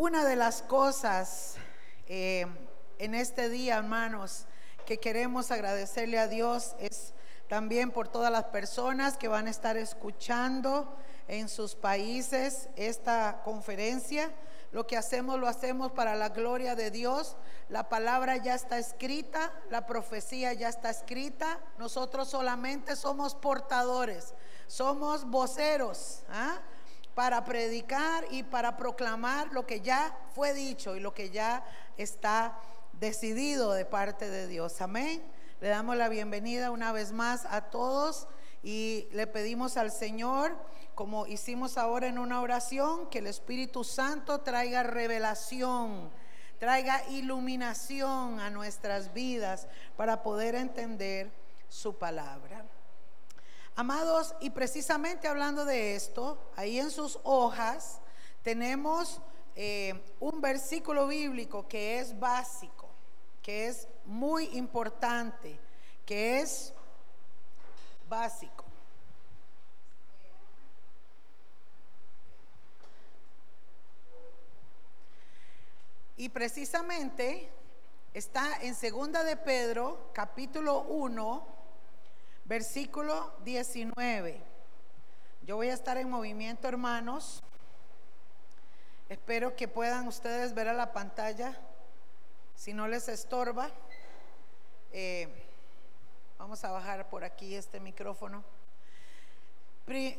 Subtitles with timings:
[0.00, 1.56] Una de las cosas
[2.08, 2.46] eh,
[2.98, 4.46] en este día, hermanos,
[4.86, 7.12] que queremos agradecerle a Dios es
[7.48, 10.96] también por todas las personas que van a estar escuchando
[11.28, 14.32] en sus países esta conferencia.
[14.72, 17.36] Lo que hacemos lo hacemos para la gloria de Dios.
[17.68, 21.58] La palabra ya está escrita, la profecía ya está escrita.
[21.76, 24.32] Nosotros solamente somos portadores,
[24.66, 26.58] somos voceros ¿ah?
[27.14, 31.64] Para predicar y para proclamar lo que ya fue dicho y lo que ya
[31.96, 32.58] está
[32.92, 34.80] decidido de parte de Dios.
[34.80, 35.22] Amén.
[35.60, 38.28] Le damos la bienvenida una vez más a todos
[38.62, 40.56] y le pedimos al Señor,
[40.94, 46.10] como hicimos ahora en una oración, que el Espíritu Santo traiga revelación,
[46.58, 49.66] traiga iluminación a nuestras vidas
[49.96, 51.30] para poder entender
[51.68, 52.64] su palabra.
[53.80, 57.98] Amados, y precisamente hablando de esto, ahí en sus hojas
[58.42, 59.22] tenemos
[59.56, 62.90] eh, un versículo bíblico que es básico,
[63.40, 65.58] que es muy importante,
[66.04, 66.74] que es
[68.06, 68.66] básico.
[76.18, 77.50] Y precisamente
[78.12, 81.59] está en Segunda de Pedro, capítulo 1,
[82.50, 84.42] versículo 19.
[85.42, 87.44] Yo voy a estar en movimiento, hermanos.
[89.08, 91.56] Espero que puedan ustedes ver a la pantalla.
[92.56, 93.70] Si no les estorba,
[94.90, 95.28] eh,
[96.38, 98.42] vamos a bajar por aquí este micrófono.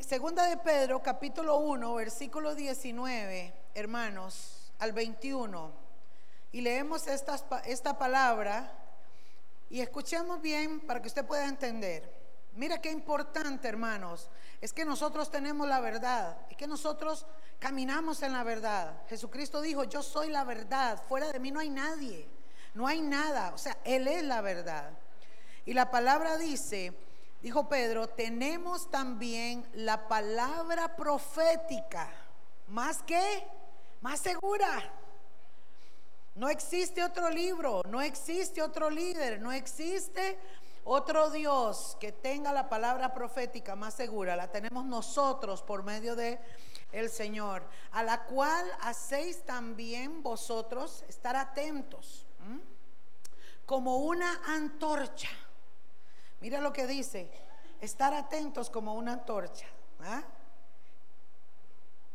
[0.00, 5.70] Segunda de Pedro, capítulo 1, versículo 19, hermanos, al 21
[6.50, 8.72] y leemos esta, esta palabra
[9.68, 12.21] y escuchemos bien para que usted pueda entender.
[12.54, 14.28] Mira qué importante, hermanos,
[14.60, 17.26] es que nosotros tenemos la verdad, es que nosotros
[17.58, 19.02] caminamos en la verdad.
[19.08, 22.28] Jesucristo dijo, yo soy la verdad, fuera de mí no hay nadie,
[22.74, 24.90] no hay nada, o sea, Él es la verdad.
[25.64, 26.92] Y la palabra dice,
[27.40, 32.12] dijo Pedro, tenemos también la palabra profética,
[32.68, 33.46] más que,
[34.02, 34.92] más segura
[36.34, 40.38] no existe otro libro, no existe otro líder, no existe
[40.84, 44.36] otro Dios que tenga la palabra profética más segura.
[44.36, 46.40] La tenemos nosotros por medio de
[46.92, 52.26] el Señor, a la cual hacéis también vosotros estar atentos,
[53.64, 55.30] como una antorcha.
[56.40, 57.30] Mira lo que dice,
[57.80, 59.66] estar atentos como una antorcha.
[60.00, 60.22] ¿ah?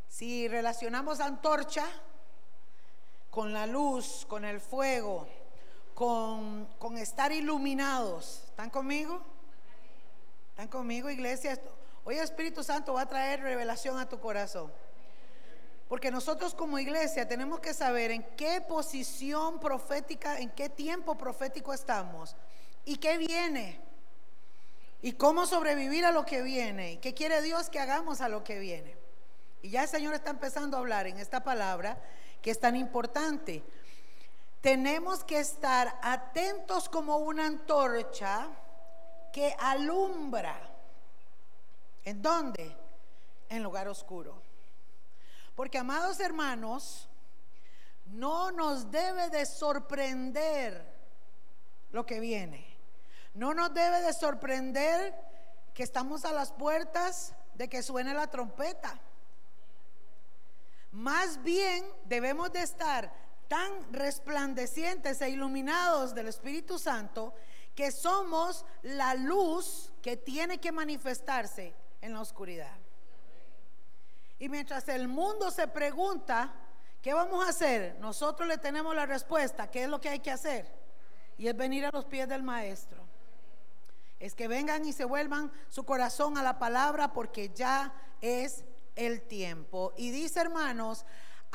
[0.07, 1.85] Si relacionamos antorcha
[3.29, 5.27] con la luz, con el fuego,
[5.97, 8.43] con, estar iluminados.
[8.49, 9.19] ¿Están conmigo?
[10.51, 11.59] ¿Están conmigo, iglesia?
[12.05, 14.71] Hoy el Espíritu Santo va a traer revelación a tu corazón.
[15.89, 21.73] Porque nosotros como iglesia tenemos que saber en qué posición profética, en qué tiempo profético
[21.73, 22.35] estamos
[22.85, 23.81] y qué viene.
[25.01, 26.91] Y cómo sobrevivir a lo que viene.
[26.93, 28.95] Y qué quiere Dios que hagamos a lo que viene.
[29.63, 31.99] Y ya el Señor está empezando a hablar en esta palabra
[32.43, 33.63] que es tan importante.
[34.67, 38.49] Tenemos que estar atentos como una antorcha
[39.31, 40.59] que alumbra.
[42.03, 42.75] ¿En dónde?
[43.47, 44.41] En lugar oscuro.
[45.55, 47.07] Porque, amados hermanos,
[48.07, 50.85] no nos debe de sorprender
[51.91, 52.77] lo que viene.
[53.35, 55.15] No nos debe de sorprender
[55.73, 58.99] que estamos a las puertas de que suene la trompeta.
[60.91, 67.33] Más bien debemos de estar tan resplandecientes e iluminados del Espíritu Santo
[67.75, 72.75] que somos la luz que tiene que manifestarse en la oscuridad.
[74.39, 76.53] Y mientras el mundo se pregunta,
[77.01, 77.97] ¿qué vamos a hacer?
[77.99, 80.67] Nosotros le tenemos la respuesta, ¿qué es lo que hay que hacer?
[81.37, 83.03] Y es venir a los pies del Maestro.
[84.19, 88.63] Es que vengan y se vuelvan su corazón a la palabra porque ya es
[88.95, 89.93] el tiempo.
[89.95, 91.05] Y dice, hermanos,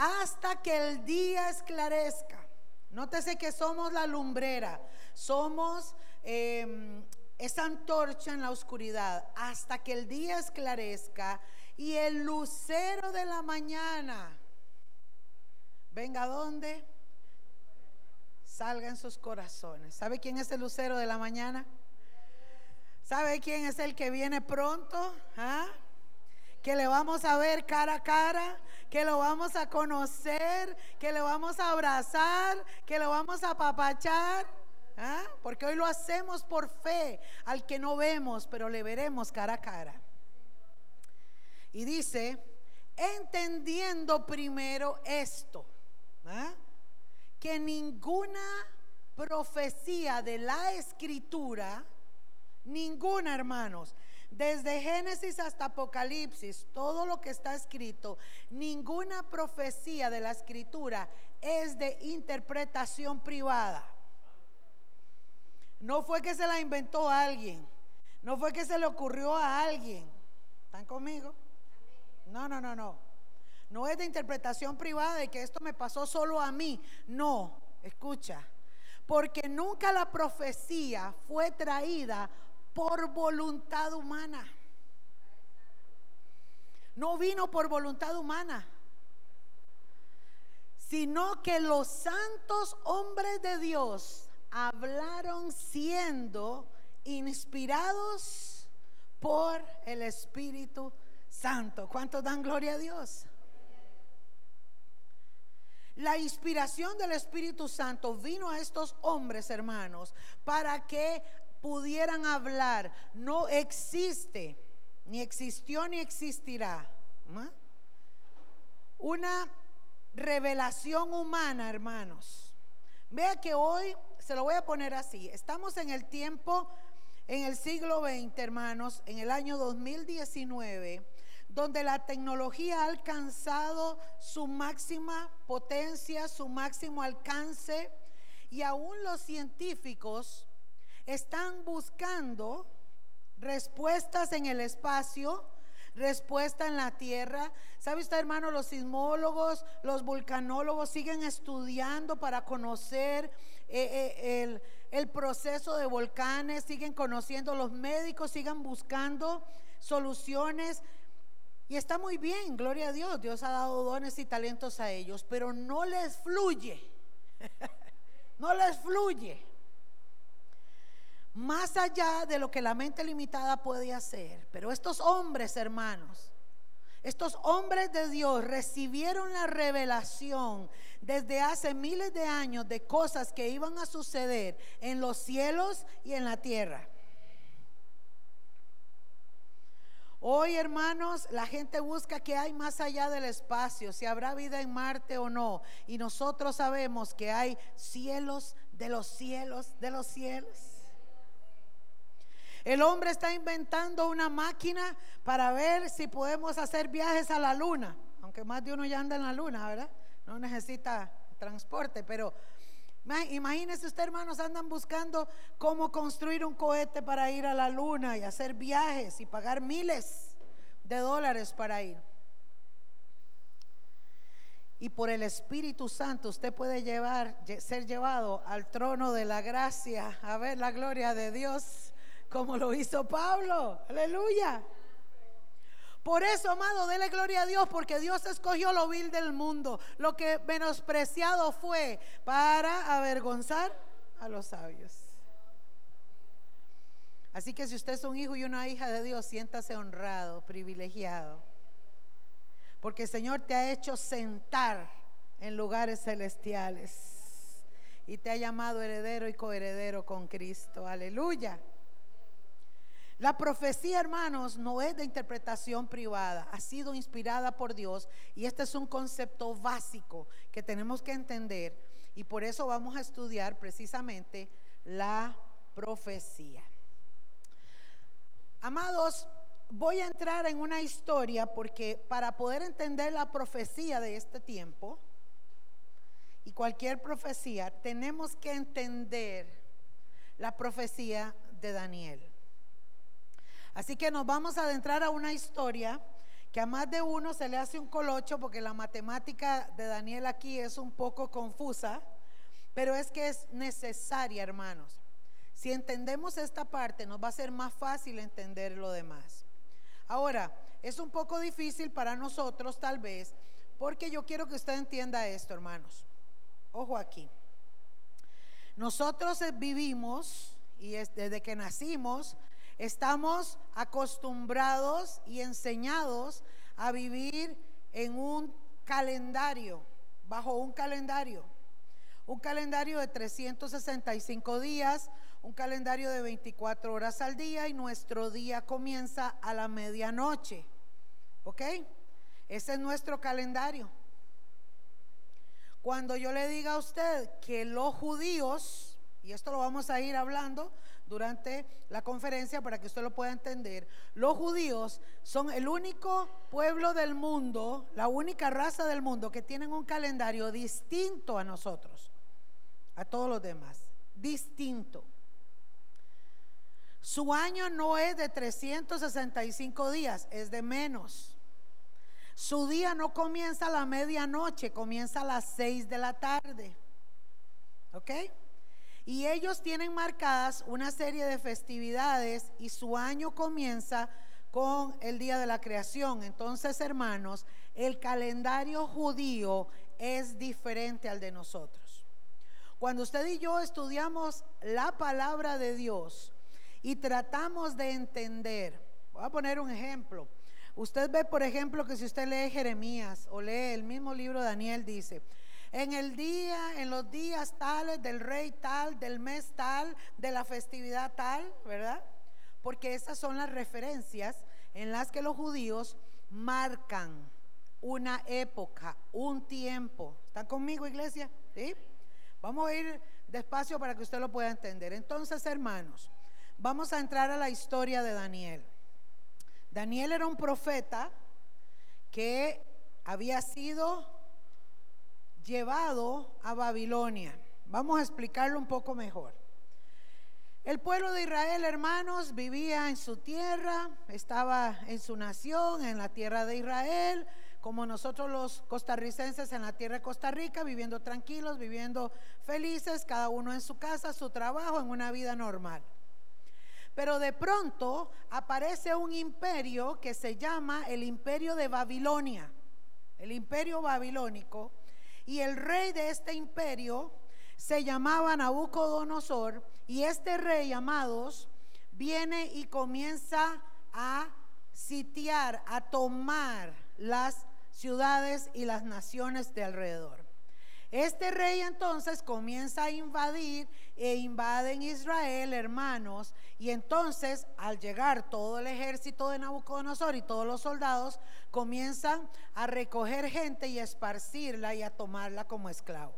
[0.03, 2.45] hasta que el día esclarezca.
[2.91, 4.81] Nótese que somos la lumbrera,
[5.15, 5.95] somos
[6.25, 7.05] em,
[7.39, 11.41] esa antorcha en la oscuridad, hasta que el día esclarezca
[11.77, 14.37] y el lucero de la mañana
[15.93, 16.85] venga a dónde?
[18.45, 19.95] Salga en sus corazones.
[19.95, 21.65] ¿Sabe quién es el lucero de la mañana?
[23.05, 25.15] ¿Sabe quién es el que viene pronto?
[25.37, 25.69] ¿Ah?
[26.63, 31.21] Que le vamos a ver cara a cara, que lo vamos a conocer, que le
[31.21, 34.47] vamos a abrazar, que lo vamos a apapachar.
[34.97, 35.25] ¿ah?
[35.43, 39.61] Porque hoy lo hacemos por fe al que no vemos, pero le veremos cara a
[39.61, 39.95] cara.
[41.73, 42.39] Y dice,
[42.97, 45.67] entendiendo primero esto.
[46.27, 46.53] ¿ah?
[47.43, 48.39] que ninguna
[49.17, 51.85] profecía de la escritura,
[52.63, 53.97] ninguna hermanos,
[54.43, 58.19] desde Génesis hasta Apocalipsis, todo lo que está escrito,
[58.51, 61.09] ninguna profecía de la escritura
[61.41, 63.85] es de interpretación privada.
[65.79, 67.67] No fue que se la inventó alguien,
[68.23, 70.11] no fue que se le ocurrió a alguien.
[70.65, 71.35] ¿Están conmigo?
[72.27, 72.99] No, no, no, no.
[73.71, 76.81] No es de interpretación privada de que esto me pasó solo a mí.
[77.07, 78.47] No, escucha.
[79.07, 82.29] Porque nunca la profecía fue traída
[82.73, 84.47] por voluntad humana.
[86.95, 88.67] No vino por voluntad humana,
[90.77, 96.69] sino que los santos hombres de Dios hablaron siendo
[97.05, 98.69] inspirados
[99.19, 100.93] por el Espíritu
[101.31, 101.89] Santo.
[101.89, 103.25] ¿Cuántos dan gloria a Dios?
[105.97, 111.23] La inspiración del Espíritu Santo vino a estos hombres, hermanos, para que
[111.63, 112.93] pudieran hablar.
[113.15, 114.59] No existe,
[115.07, 116.91] ni existió, ni existirá.
[118.99, 119.49] Una
[120.13, 122.55] revelación humana, hermanos.
[123.09, 126.69] Vea que hoy, se lo voy a poner así, estamos en el tiempo,
[127.27, 131.07] en el siglo XX, hermanos, en el año 2019
[131.49, 137.91] donde la tecnología ha alcanzado su máxima potencia, su máximo alcance,
[138.51, 140.47] y aún los científicos
[141.07, 142.67] están buscando
[143.39, 145.45] respuestas en el espacio,
[145.95, 147.53] respuesta en la tierra.
[147.79, 148.51] ¿Sabe usted, hermano?
[148.51, 153.31] Los sismólogos, los vulcanólogos siguen estudiando para conocer
[153.69, 159.45] eh, eh, el, el proceso de volcanes, siguen conociendo, los médicos siguen buscando
[159.79, 160.83] soluciones
[161.69, 165.25] y está muy bien, gloria a Dios, Dios ha dado dones y talentos a ellos,
[165.27, 166.79] pero no les fluye,
[168.39, 169.52] no les fluye.
[171.35, 174.47] Más allá de lo que la mente limitada puede hacer.
[174.51, 176.33] Pero estos hombres, hermanos,
[177.03, 180.71] estos hombres de Dios recibieron la revelación
[181.01, 186.13] desde hace miles de años de cosas que iban a suceder en los cielos y
[186.13, 186.89] en la tierra.
[190.25, 194.73] Hoy, hermanos, la gente busca que hay más allá del espacio, si habrá vida en
[194.73, 195.63] Marte o no.
[195.89, 200.72] Y nosotros sabemos que hay cielos de los cielos de los cielos.
[202.65, 207.97] El hombre está inventando una máquina para ver si podemos hacer viajes a la luna,
[208.21, 209.91] aunque más de uno ya anda en la luna, ¿verdad?
[210.27, 212.33] No necesita transporte, pero
[213.31, 215.29] Imagínense usted, hermanos, andan buscando
[215.59, 220.37] cómo construir un cohete para ir a la luna y hacer viajes y pagar miles
[220.85, 222.01] de dólares para ir.
[224.79, 230.19] Y por el Espíritu Santo usted puede llevar, ser llevado al trono de la gracia,
[230.23, 231.92] a ver la gloria de Dios,
[232.33, 233.79] como lo hizo Pablo.
[233.89, 234.63] Aleluya.
[236.03, 240.17] Por eso, amado, dele gloria a Dios, porque Dios escogió lo vil del mundo, lo
[240.17, 243.73] que menospreciado fue para avergonzar
[244.19, 244.93] a los sabios.
[247.33, 251.41] Así que si usted es un hijo y una hija de Dios, siéntase honrado, privilegiado.
[252.81, 254.91] Porque el Señor te ha hecho sentar
[255.39, 257.63] en lugares celestiales
[258.09, 260.87] y te ha llamado heredero y coheredero con Cristo.
[260.87, 261.61] Aleluya.
[263.23, 268.65] La profecía, hermanos, no es de interpretación privada, ha sido inspirada por Dios y este
[268.65, 271.73] es un concepto básico que tenemos que entender
[272.17, 274.51] y por eso vamos a estudiar precisamente
[274.85, 275.37] la
[275.73, 276.65] profecía.
[278.61, 279.29] Amados,
[279.71, 284.99] voy a entrar en una historia porque para poder entender la profecía de este tiempo
[286.43, 289.63] y cualquier profecía, tenemos que entender
[290.39, 292.32] la profecía de Daniel.
[293.75, 296.01] Así que nos vamos a adentrar a una historia
[296.53, 300.27] que a más de uno se le hace un colocho porque la matemática de Daniel
[300.27, 302.03] aquí es un poco confusa,
[302.75, 305.01] pero es que es necesaria, hermanos.
[305.55, 309.47] Si entendemos esta parte, nos va a ser más fácil entender lo demás.
[310.09, 310.53] Ahora,
[310.83, 313.33] es un poco difícil para nosotros tal vez,
[313.79, 316.05] porque yo quiero que usted entienda esto, hermanos.
[316.73, 317.31] Ojo aquí.
[318.77, 322.37] Nosotros vivimos, y desde que nacimos,
[322.79, 326.43] Estamos acostumbrados y enseñados
[326.77, 327.57] a vivir
[327.93, 329.83] en un calendario,
[330.29, 331.45] bajo un calendario.
[332.27, 335.11] Un calendario de 365 días,
[335.43, 340.65] un calendario de 24 horas al día y nuestro día comienza a la medianoche.
[341.45, 341.63] ¿Ok?
[342.49, 343.91] Ese es nuestro calendario.
[345.83, 350.15] Cuando yo le diga a usted que los judíos, y esto lo vamos a ir
[350.15, 350.73] hablando
[351.13, 356.95] durante la conferencia para que usted lo pueda entender, los judíos son el único pueblo
[356.95, 362.11] del mundo, la única raza del mundo que tienen un calendario distinto a nosotros,
[362.97, 365.05] a todos los demás, distinto.
[367.03, 371.37] Su año no es de 365 días, es de menos.
[372.35, 376.75] Su día no comienza a la medianoche, comienza a las 6 de la tarde.
[377.93, 378.11] ¿Ok?
[379.05, 384.09] Y ellos tienen marcadas una serie de festividades y su año comienza
[384.53, 386.23] con el día de la creación.
[386.23, 389.67] Entonces, hermanos, el calendario judío
[389.99, 392.05] es diferente al de nosotros.
[392.79, 396.33] Cuando usted y yo estudiamos la palabra de Dios
[396.83, 398.79] y tratamos de entender,
[399.13, 400.29] voy a poner un ejemplo.
[400.75, 404.47] Usted ve, por ejemplo, que si usted lee Jeremías o lee el mismo libro de
[404.47, 405.23] Daniel, dice,
[405.73, 410.45] en el día, en los días tales del rey tal, del mes tal, de la
[410.45, 412.05] festividad tal, ¿verdad?
[412.63, 414.37] Porque esas son las referencias
[414.75, 415.97] en las que los judíos
[416.31, 417.31] marcan
[417.81, 420.17] una época, un tiempo.
[420.27, 421.31] ¿Están conmigo, iglesia?
[421.55, 421.75] ¿Sí?
[422.43, 424.93] Vamos a ir despacio para que usted lo pueda entender.
[424.93, 426.11] Entonces, hermanos,
[426.59, 428.65] vamos a entrar a la historia de Daniel.
[429.71, 431.11] Daniel era un profeta
[432.11, 432.63] que
[433.05, 434.07] había sido
[435.45, 437.39] llevado a Babilonia.
[437.67, 439.35] Vamos a explicarlo un poco mejor.
[440.65, 446.09] El pueblo de Israel, hermanos, vivía en su tierra, estaba en su nación, en la
[446.09, 447.27] tierra de Israel,
[447.61, 453.29] como nosotros los costarricenses en la tierra de Costa Rica, viviendo tranquilos, viviendo felices, cada
[453.29, 455.83] uno en su casa, su trabajo, en una vida normal.
[456.95, 462.53] Pero de pronto aparece un imperio que se llama el imperio de Babilonia,
[463.19, 464.73] el imperio babilónico,
[465.27, 467.13] y el rey de este imperio
[467.57, 471.49] se llamaba Nabucodonosor, y este rey, amados,
[471.93, 473.63] viene y comienza
[473.93, 474.29] a
[474.73, 480.25] sitiar, a tomar las ciudades y las naciones de alrededor.
[480.91, 483.67] Este rey entonces comienza a invadir
[484.03, 490.23] e invade en Israel, hermanos, y entonces al llegar todo el ejército de Nabucodonosor y
[490.23, 491.21] todos los soldados
[491.53, 496.17] comienzan a recoger gente y a esparcirla y a tomarla como esclavo.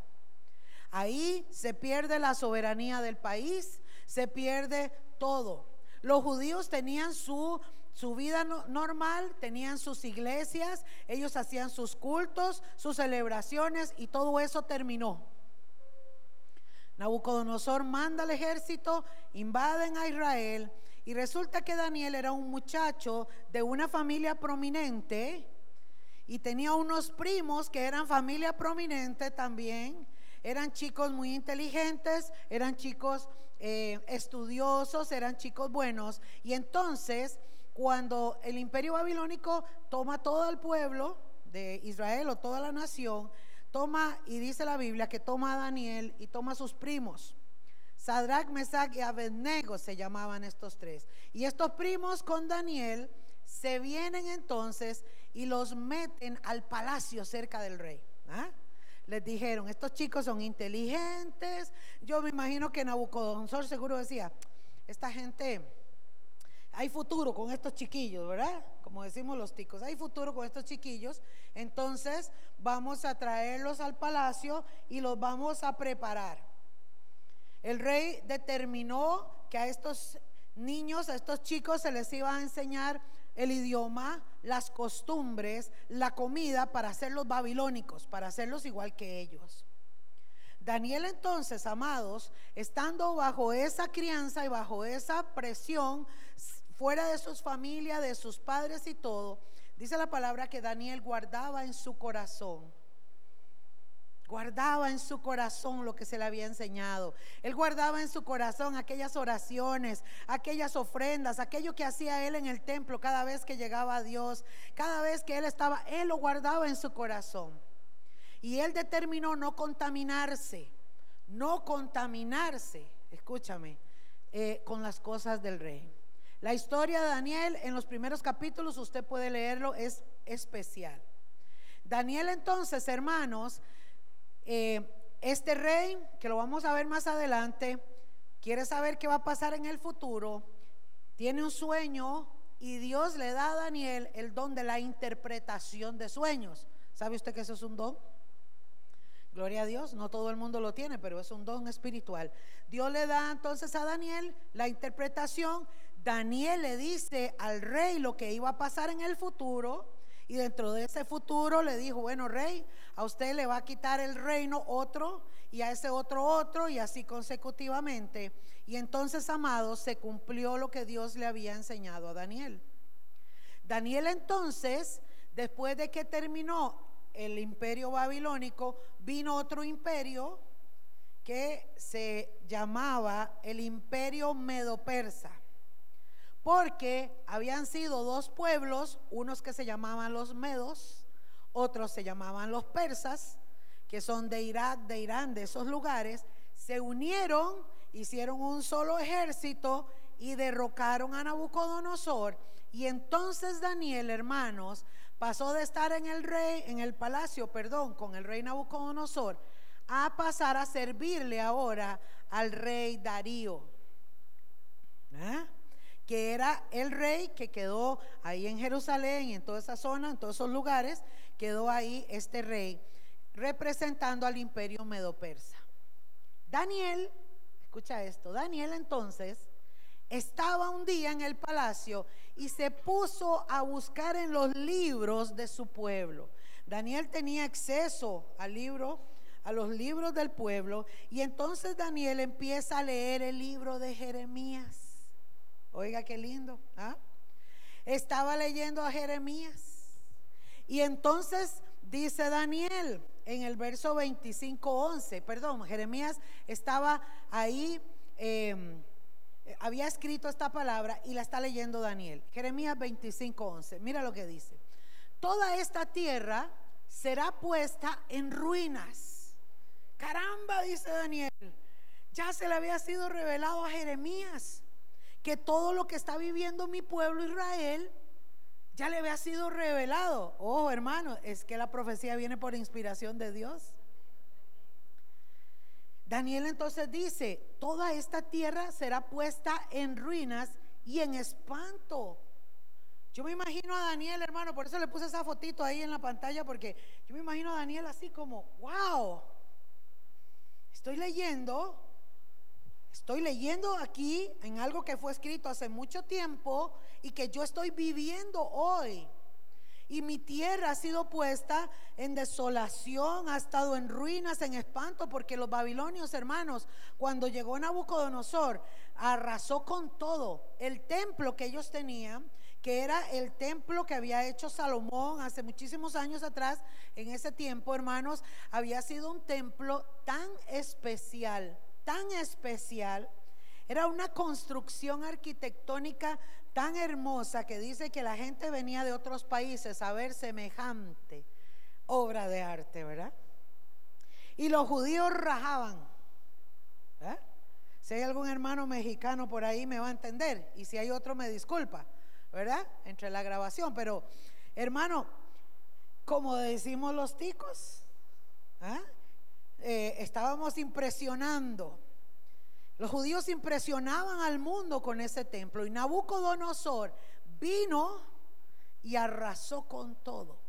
[0.91, 5.69] Ahí se pierde la soberanía del país, se pierde todo.
[6.01, 7.61] Los judíos tenían su
[7.93, 14.63] su vida normal, tenían sus iglesias, ellos hacían sus cultos, sus celebraciones y todo eso
[14.63, 15.34] terminó.
[16.97, 20.71] Nabucodonosor manda al ejército, invaden a Israel
[21.05, 25.47] y resulta que Daniel era un muchacho de una familia prominente
[26.27, 30.07] y tenía unos primos que eran familia prominente también.
[30.43, 36.23] Eran chicos muy inteligentes, eran chicos eh, estudiosos, eran chicos buenos.
[36.43, 37.39] Y entonces
[37.75, 43.31] cuando el imperio babilónico toma todo el pueblo de Israel o toda la nación,
[43.75, 47.35] toma, y dice la Biblia, que toma a Daniel y toma a sus primos.
[47.97, 51.09] Sadrach, Mesach y Abednego se llamaban estos tres.
[51.33, 53.11] Y estos primos con Daniel
[53.45, 58.01] se vienen entonces y los meten al palacio cerca del rey.
[58.29, 58.49] ¿ah?
[59.07, 61.73] Les dijeron, estos chicos son inteligentes.
[62.01, 64.31] Yo me imagino que Nabucodonosor seguro decía,
[64.87, 65.61] esta gente
[66.71, 68.65] hay futuro con estos chiquillos, ¿verdad?
[68.85, 71.23] Como decimos los ticos, hay futuro con estos chiquillos.
[71.55, 76.39] Entonces vamos a traerlos al palacio y los vamos a preparar.
[77.63, 80.19] El rey determinó que a estos
[80.55, 83.01] niños, a estos chicos se les iba a enseñar
[83.35, 89.65] el idioma, las costumbres, la comida para hacerlos babilónicos, para hacerlos igual que ellos.
[90.61, 96.07] Daniel entonces, amados, estando bajo esa crianza y bajo esa presión,
[96.77, 99.41] fuera de sus familias, de sus padres y todo,
[99.77, 102.73] dice la palabra que Daniel guardaba en su corazón.
[104.27, 107.15] Guardaba en su corazón lo que se le había enseñado.
[107.43, 112.63] Él guardaba en su corazón aquellas oraciones, aquellas ofrendas, aquello que hacía él en el
[112.63, 116.67] templo cada vez que llegaba a Dios, cada vez que él estaba, él lo guardaba
[116.69, 117.61] en su corazón.
[118.41, 120.71] Y él determinó no contaminarse,
[121.29, 123.79] no contaminarse, escúchame,
[124.33, 126.04] eh, con las cosas del rey.
[126.45, 131.01] La historia de Daniel en los primeros capítulos, usted puede leerlo, es especial.
[131.85, 133.63] Daniel entonces, hermanos,
[134.45, 134.87] eh,
[135.23, 137.83] este rey, que lo vamos a ver más adelante,
[138.43, 140.43] quiere saber qué va a pasar en el futuro,
[141.17, 146.11] tiene un sueño y Dios le da a Daniel el don de la interpretación de
[146.11, 146.67] sueños.
[146.93, 147.97] ¿Sabe usted que eso es un don?
[149.33, 152.31] Gloria a Dios, no todo el mundo lo tiene, pero es un don espiritual.
[152.69, 155.67] Dios le da entonces a Daniel la interpretación.
[156.05, 159.91] Daniel le dice al rey lo que iba a pasar en el futuro.
[160.27, 162.65] Y dentro de ese futuro le dijo, bueno, rey,
[162.97, 166.79] a usted le va a quitar el reino otro y a ese otro otro y
[166.79, 168.33] así consecutivamente.
[168.67, 172.63] Y entonces, amados, se cumplió lo que Dios le había enseñado a Daniel.
[173.65, 175.01] Daniel entonces,
[175.35, 176.79] después de que terminó
[177.13, 180.39] el imperio babilónico, vino otro imperio
[181.23, 185.31] que se llamaba el imperio medo-persa.
[186.45, 191.07] Porque habían sido dos pueblos, unos que se llamaban los medos,
[191.53, 193.39] otros se llamaban los persas,
[193.89, 197.57] que son de Irak, de Irán, de esos lugares, se unieron,
[197.93, 202.37] hicieron un solo ejército y derrocaron a Nabucodonosor.
[202.73, 204.85] Y entonces Daniel, hermanos,
[205.19, 209.39] pasó de estar en el rey, en el palacio, perdón, con el rey Nabucodonosor,
[209.89, 211.99] a pasar a servirle ahora
[212.29, 213.63] al rey Darío.
[215.13, 215.47] ¿Eh?
[216.07, 220.17] Que era el rey que quedó ahí en Jerusalén y en toda esa zona, en
[220.17, 221.03] todos esos lugares,
[221.37, 222.81] quedó ahí este rey
[223.33, 225.57] representando al imperio medo-persa.
[226.47, 227.11] Daniel,
[227.65, 229.39] escucha esto, Daniel entonces
[230.09, 232.07] estaba un día en el palacio
[232.37, 236.31] y se puso a buscar en los libros de su pueblo.
[236.67, 239.01] Daniel tenía acceso al libro,
[239.43, 244.84] a los libros del pueblo, y entonces Daniel empieza a leer el libro de Jeremías.
[245.75, 246.61] Oiga qué lindo.
[246.77, 246.97] ¿ah?
[247.85, 249.99] Estaba leyendo a Jeremías.
[250.69, 257.81] Y entonces dice Daniel, en el verso 25, 11, perdón, Jeremías estaba ahí,
[258.17, 258.83] em,
[259.59, 262.23] había escrito esta palabra y la está leyendo Daniel.
[262.31, 264.57] Jeremías 25, 11, mira lo que dice.
[265.19, 266.51] Toda esta tierra
[266.87, 269.35] será puesta en ruinas.
[269.97, 271.31] Caramba, dice Daniel,
[272.13, 274.64] ya se le había sido revelado a Jeremías
[275.25, 277.91] que todo lo que está viviendo mi pueblo Israel
[278.75, 280.37] ya le había sido revelado.
[280.39, 283.73] Oh, hermano, es que la profecía viene por inspiración de Dios.
[286.05, 290.51] Daniel entonces dice, toda esta tierra será puesta en ruinas
[290.85, 292.21] y en espanto.
[293.15, 296.01] Yo me imagino a Daniel, hermano, por eso le puse esa fotito ahí en la
[296.01, 296.77] pantalla, porque
[297.09, 299.23] yo me imagino a Daniel así como, wow,
[300.71, 301.84] estoy leyendo,
[302.95, 307.71] estoy leyendo aquí en algo que fue escrito hace mucho tiempo y que yo estoy
[307.71, 309.05] viviendo hoy.
[309.89, 315.37] Y mi tierra ha sido puesta en desolación, ha estado en ruinas, en espanto, porque
[315.37, 318.63] los babilonios, hermanos, cuando llegó Nabucodonosor,
[318.95, 320.55] arrasó con todo.
[320.61, 322.31] El templo que ellos tenían,
[322.63, 326.61] que era el templo que había hecho Salomón hace muchísimos años atrás,
[326.95, 333.09] en ese tiempo, hermanos, había sido un templo tan especial, tan especial.
[333.69, 336.19] Era una construcción arquitectónica
[336.53, 341.25] tan hermosa que dice que la gente venía de otros países a ver semejante
[341.87, 343.13] obra de arte, ¿verdad?
[344.37, 345.87] Y los judíos rajaban.
[347.01, 347.17] ¿eh?
[347.81, 351.15] Si hay algún hermano mexicano por ahí me va a entender y si hay otro
[351.15, 351.85] me disculpa,
[352.33, 352.67] ¿verdad?
[352.85, 354.05] Entre la grabación, pero
[354.55, 355.07] hermano,
[356.05, 357.83] como decimos los ticos,
[358.63, 358.81] ¿eh?
[359.67, 361.81] Eh, estábamos impresionando
[362.77, 366.93] los judíos impresionaban al mundo con ese templo y Nabucodonosor
[367.39, 368.03] vino
[368.83, 370.41] y arrasó con todo.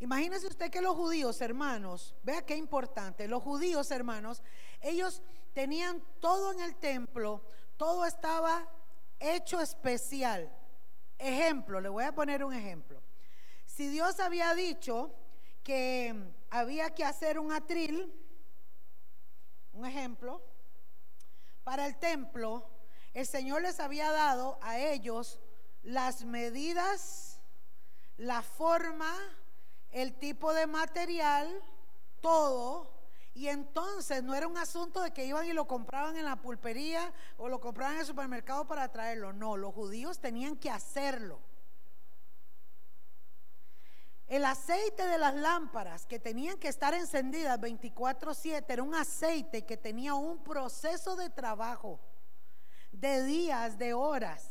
[0.00, 4.42] Imagínese usted que los judíos, hermanos, vea qué importante, los judíos, hermanos,
[4.80, 7.42] ellos tenían todo en el templo,
[7.76, 8.68] todo estaba
[9.20, 10.50] hecho especial.
[11.18, 13.02] Ejemplo, le voy a poner un ejemplo.
[13.66, 15.14] Si Dios había dicho
[15.62, 16.14] que
[16.50, 18.12] había que hacer un atril,
[19.74, 20.42] un ejemplo,
[21.64, 22.68] para el templo,
[23.12, 25.40] el Señor les había dado a ellos
[25.82, 27.40] las medidas,
[28.16, 29.12] la forma,
[29.90, 31.48] el tipo de material,
[32.20, 32.92] todo.
[33.34, 37.12] Y entonces no era un asunto de que iban y lo compraban en la pulpería
[37.36, 39.32] o lo compraban en el supermercado para traerlo.
[39.32, 41.40] No, los judíos tenían que hacerlo.
[44.26, 49.76] El aceite de las lámparas que tenían que estar encendidas 24/7 era un aceite que
[49.76, 52.00] tenía un proceso de trabajo
[52.90, 54.50] de días, de horas.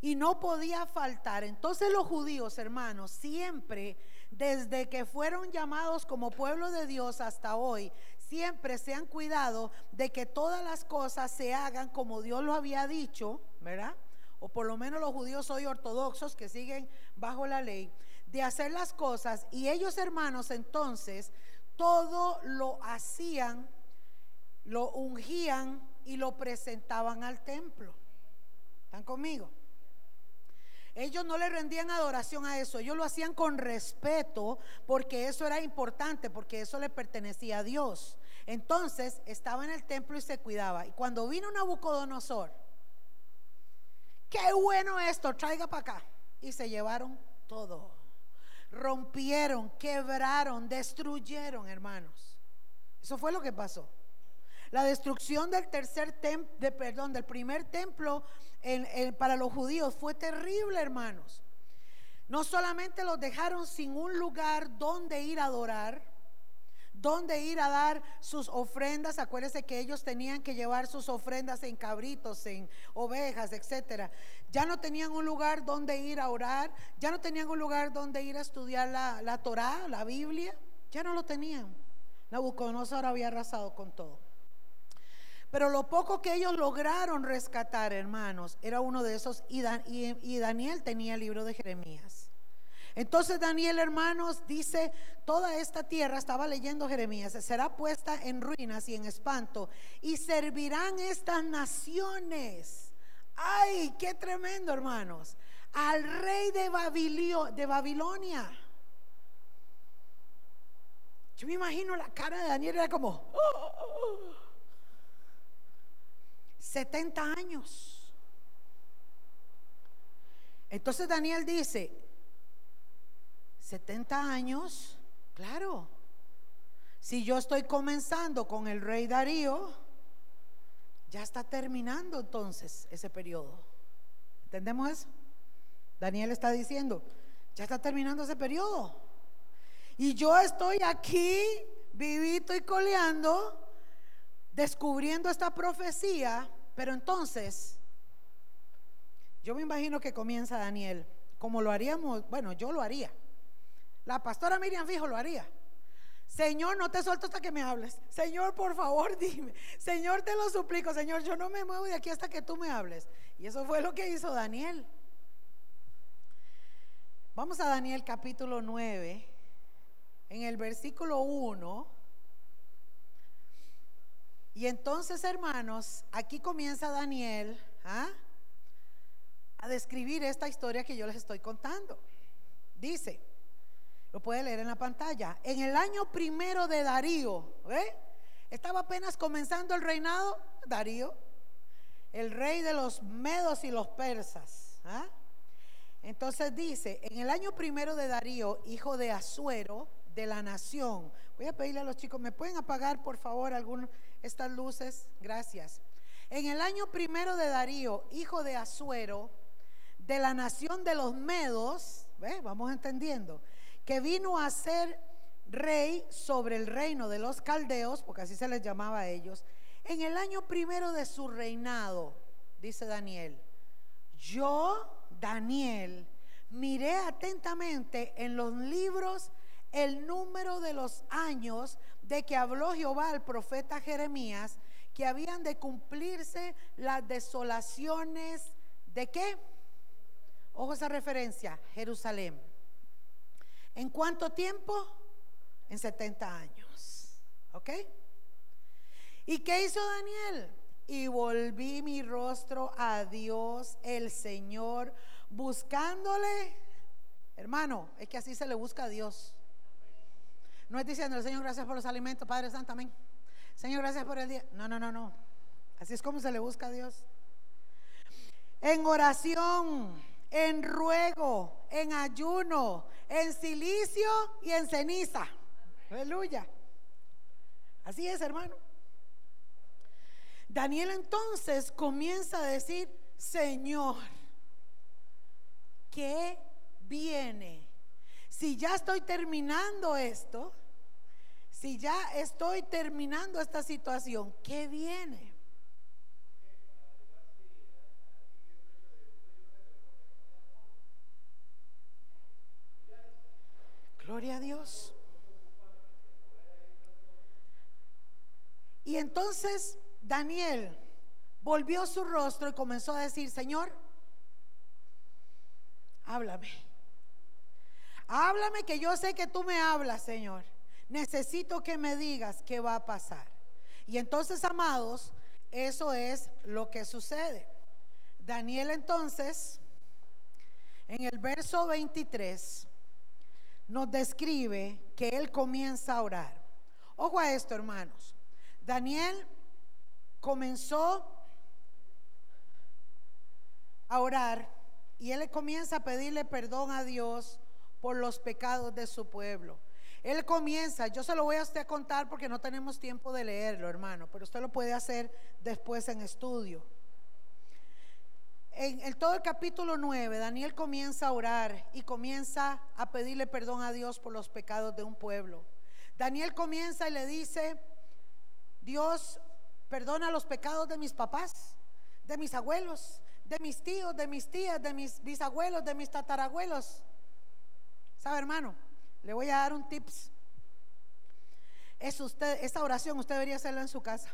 [0.00, 1.44] Y no podía faltar.
[1.44, 3.96] Entonces los judíos, hermanos, siempre,
[4.30, 10.10] desde que fueron llamados como pueblo de Dios hasta hoy, siempre se han cuidado de
[10.10, 13.94] que todas las cosas se hagan como Dios lo había dicho, ¿verdad?
[14.40, 17.92] O por lo menos los judíos hoy ortodoxos que siguen bajo la ley
[18.32, 21.30] de hacer las cosas y ellos hermanos entonces
[21.76, 23.68] todo lo hacían,
[24.64, 27.94] lo ungían y lo presentaban al templo.
[28.86, 29.50] ¿Están conmigo?
[30.94, 35.60] Ellos no le rendían adoración a eso, ellos lo hacían con respeto porque eso era
[35.60, 38.18] importante, porque eso le pertenecía a Dios.
[38.46, 40.86] Entonces estaba en el templo y se cuidaba.
[40.86, 42.52] Y cuando vino Nabucodonosor,
[44.28, 46.04] qué bueno esto, traiga para acá.
[46.40, 48.01] Y se llevaron todo.
[48.72, 52.38] Rompieron, quebraron, destruyeron, hermanos.
[53.00, 53.88] Eso fue lo que pasó.
[54.70, 58.24] La destrucción del tercer templo, de, perdón, del primer templo
[59.18, 61.42] para los judíos fue terrible, hermanos.
[62.28, 66.02] No solamente los dejaron sin un lugar donde ir a adorar,
[67.02, 69.18] donde ir a dar sus ofrendas.
[69.18, 74.10] Acuérdense que ellos tenían que llevar sus ofrendas en cabritos, en ovejas, etcétera.
[74.52, 78.22] Ya no tenían un lugar donde ir a orar, ya no tenían un lugar donde
[78.22, 80.56] ir a estudiar la, la Torah, la Biblia,
[80.92, 81.74] ya no lo tenían.
[82.30, 84.20] Nabucodonosor había arrasado con todo.
[85.50, 89.62] Pero lo poco que ellos lograron rescatar, hermanos, era uno de esos, y,
[90.22, 92.31] y Daniel tenía el libro de Jeremías.
[92.94, 94.92] Entonces Daniel, hermanos, dice,
[95.24, 100.98] toda esta tierra, estaba leyendo Jeremías, será puesta en ruinas y en espanto, y servirán
[100.98, 102.92] estas naciones.
[103.36, 105.36] Ay, qué tremendo, hermanos.
[105.72, 106.70] Al rey de,
[107.54, 108.50] de Babilonia.
[111.36, 113.32] Yo me imagino la cara de Daniel, era como...
[116.58, 118.12] 70 años.
[120.70, 121.90] Entonces Daniel dice,
[123.72, 124.98] 70 años,
[125.32, 125.88] claro.
[127.00, 129.72] Si yo estoy comenzando con el rey Darío,
[131.08, 133.64] ya está terminando entonces ese periodo.
[134.44, 135.08] ¿Entendemos eso?
[135.98, 137.02] Daniel está diciendo,
[137.54, 138.94] ya está terminando ese periodo.
[139.96, 141.42] Y yo estoy aquí,
[141.94, 143.58] vivito y coleando,
[144.52, 147.78] descubriendo esta profecía, pero entonces,
[149.42, 151.06] yo me imagino que comienza Daniel,
[151.38, 153.10] como lo haríamos, bueno, yo lo haría.
[154.04, 155.48] La pastora Miriam Fijo lo haría.
[156.26, 158.00] Señor, no te suelto hasta que me hables.
[158.08, 159.52] Señor, por favor, dime.
[159.78, 160.94] Señor, te lo suplico.
[160.94, 163.06] Señor, yo no me muevo de aquí hasta que tú me hables.
[163.38, 164.86] Y eso fue lo que hizo Daniel.
[167.34, 169.28] Vamos a Daniel capítulo 9,
[170.28, 171.86] en el versículo 1.
[174.54, 178.08] Y entonces, hermanos, aquí comienza Daniel ¿ah?
[179.58, 181.98] a describir esta historia que yo les estoy contando.
[182.74, 183.31] Dice,
[184.12, 185.38] lo puede leer en la pantalla.
[185.42, 187.96] En el año primero de Darío, ¿eh?
[188.50, 191.14] estaba apenas comenzando el reinado Darío,
[192.12, 194.80] el rey de los medos y los persas.
[194.84, 195.06] ¿ah?
[196.02, 201.10] Entonces dice, en el año primero de Darío, hijo de Asuero, de la nación.
[201.38, 203.88] Voy a pedirle a los chicos, ¿me pueden apagar por favor algunas
[204.22, 205.08] estas luces?
[205.20, 205.80] Gracias.
[206.28, 209.30] En el año primero de Darío, hijo de Asuero,
[209.98, 212.40] de la nación de los medos, ¿ve?
[212.42, 213.40] vamos entendiendo,
[213.84, 214.98] que vino a ser
[215.46, 219.44] rey sobre el reino de los caldeos, porque así se les llamaba a ellos,
[219.84, 222.14] en el año primero de su reinado,
[222.60, 223.40] dice Daniel,
[224.16, 224.88] yo,
[225.20, 226.06] Daniel,
[226.50, 229.32] miré atentamente en los libros
[229.72, 234.58] el número de los años de que habló Jehová al profeta Jeremías,
[234.94, 238.52] que habían de cumplirse las desolaciones
[238.86, 239.38] de qué?
[240.52, 242.51] Ojo esa referencia, Jerusalén.
[243.74, 244.86] ¿En cuánto tiempo?
[245.68, 247.18] En 70 años.
[247.52, 247.70] ¿Ok?
[249.26, 250.50] ¿Y qué hizo Daniel?
[250.86, 254.92] Y volví mi rostro a Dios el Señor,
[255.30, 256.56] buscándole.
[257.36, 259.34] Hermano, es que así se le busca a Dios.
[260.68, 262.92] No es diciendo, Señor, gracias por los alimentos, Padre Santo, amén.
[263.54, 264.44] Señor, gracias por el día.
[264.52, 265.12] No, no, no, no.
[265.78, 267.04] Así es como se le busca a Dios.
[268.60, 270.00] En oración,
[270.32, 274.10] en ruego, en ayuno, en silicio
[274.42, 275.28] y en ceniza.
[275.90, 276.46] Aleluya.
[277.84, 278.56] Así es, hermano.
[280.48, 283.96] Daniel entonces comienza a decir, Señor,
[285.90, 286.38] ¿qué
[286.80, 287.68] viene?
[288.28, 290.52] Si ya estoy terminando esto,
[291.50, 295.31] si ya estoy terminando esta situación, ¿qué viene?
[304.04, 304.94] Gloria a Dios.
[308.84, 310.76] Y entonces Daniel
[311.40, 313.72] volvió su rostro y comenzó a decir, Señor,
[316.04, 316.50] háblame.
[318.06, 320.44] Háblame que yo sé que tú me hablas, Señor.
[320.88, 323.26] necesito que me digas qué va a pasar.
[323.86, 325.12] Y entonces, amados,
[325.50, 327.46] eso es lo que sucede.
[328.18, 329.58] Daniel entonces,
[330.88, 332.68] en el verso 23,
[333.68, 336.42] nos describe que él comienza a orar.
[336.96, 338.16] Ojo a esto, hermanos.
[338.60, 339.26] Daniel
[340.20, 341.04] comenzó
[343.88, 344.48] a orar
[344.98, 347.40] y él comienza a pedirle perdón a Dios
[347.80, 349.58] por los pecados de su pueblo.
[350.02, 353.24] Él comienza, yo se lo voy a usted a contar porque no tenemos tiempo de
[353.24, 356.64] leerlo, hermano, pero usted lo puede hacer después en estudio.
[358.54, 363.62] En el, todo el capítulo 9, Daniel comienza a orar y comienza a pedirle perdón
[363.62, 365.44] a Dios por los pecados de un pueblo.
[365.96, 367.58] Daniel comienza y le dice,
[368.60, 369.20] Dios,
[369.68, 371.56] perdona los pecados de mis papás,
[372.04, 376.82] de mis abuelos, de mis tíos, de mis tías, de mis bisabuelos, de mis tatarabuelos.
[377.98, 378.54] ¿Sabe, hermano?
[379.02, 380.10] Le voy a dar un tips.
[381.78, 384.10] Es usted, esta oración usted debería hacerla en su casa.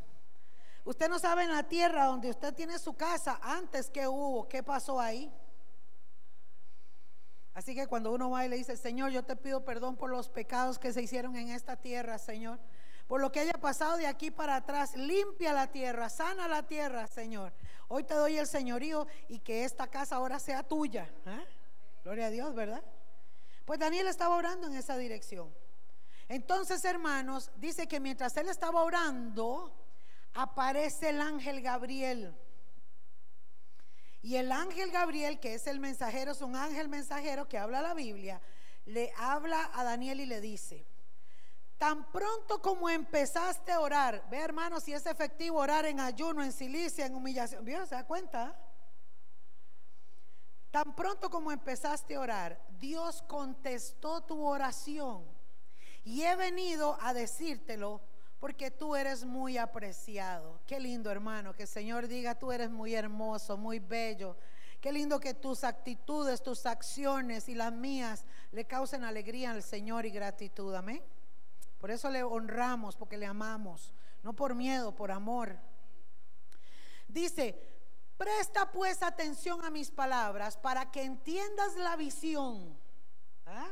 [0.89, 4.63] Usted no sabe en la tierra donde usted tiene su casa antes que hubo, qué
[4.63, 5.31] pasó ahí.
[7.53, 10.31] Así que cuando uno va y le dice, Señor, yo te pido perdón por los
[10.31, 12.59] pecados que se hicieron en esta tierra, Señor.
[13.07, 17.07] Por lo que haya pasado de aquí para atrás, limpia la tierra, sana la tierra,
[17.07, 17.53] Señor.
[17.89, 21.13] Hoy te doy el señorío y que esta casa ahora sea tuya.
[21.27, 21.45] ¿eh?
[22.03, 22.83] Gloria a Dios, ¿verdad?
[23.67, 25.55] Pues Daniel estaba orando en esa dirección.
[26.29, 29.88] Entonces, hermanos, dice que mientras él estaba orando,
[30.35, 32.35] aparece el ángel Gabriel.
[34.21, 37.95] Y el ángel Gabriel, que es el mensajero, es un ángel mensajero que habla la
[37.95, 38.41] Biblia,
[38.85, 40.87] le habla a Daniel y le dice,
[41.79, 46.53] tan pronto como empezaste a orar, ve hermano si es efectivo orar en ayuno, en
[46.53, 47.87] silicia, en humillación, ¿vio?
[47.87, 48.59] ¿Se da cuenta?
[50.71, 55.25] Tan pronto como empezaste a orar, Dios contestó tu oración.
[56.05, 58.01] Y he venido a decírtelo
[58.41, 60.61] porque tú eres muy apreciado.
[60.67, 64.37] Qué lindo, hermano, que el Señor diga, tú eres muy hermoso, muy bello.
[64.81, 70.07] Qué lindo que tus actitudes, tus acciones y las mías le causen alegría al Señor
[70.07, 70.75] y gratitud.
[70.75, 71.03] Amén.
[71.79, 73.93] Por eso le honramos, porque le amamos.
[74.23, 75.57] No por miedo, por amor.
[77.09, 77.69] Dice,
[78.19, 82.77] Presta pues atención a mis palabras para que entiendas la visión.
[83.47, 83.71] ¿Ah?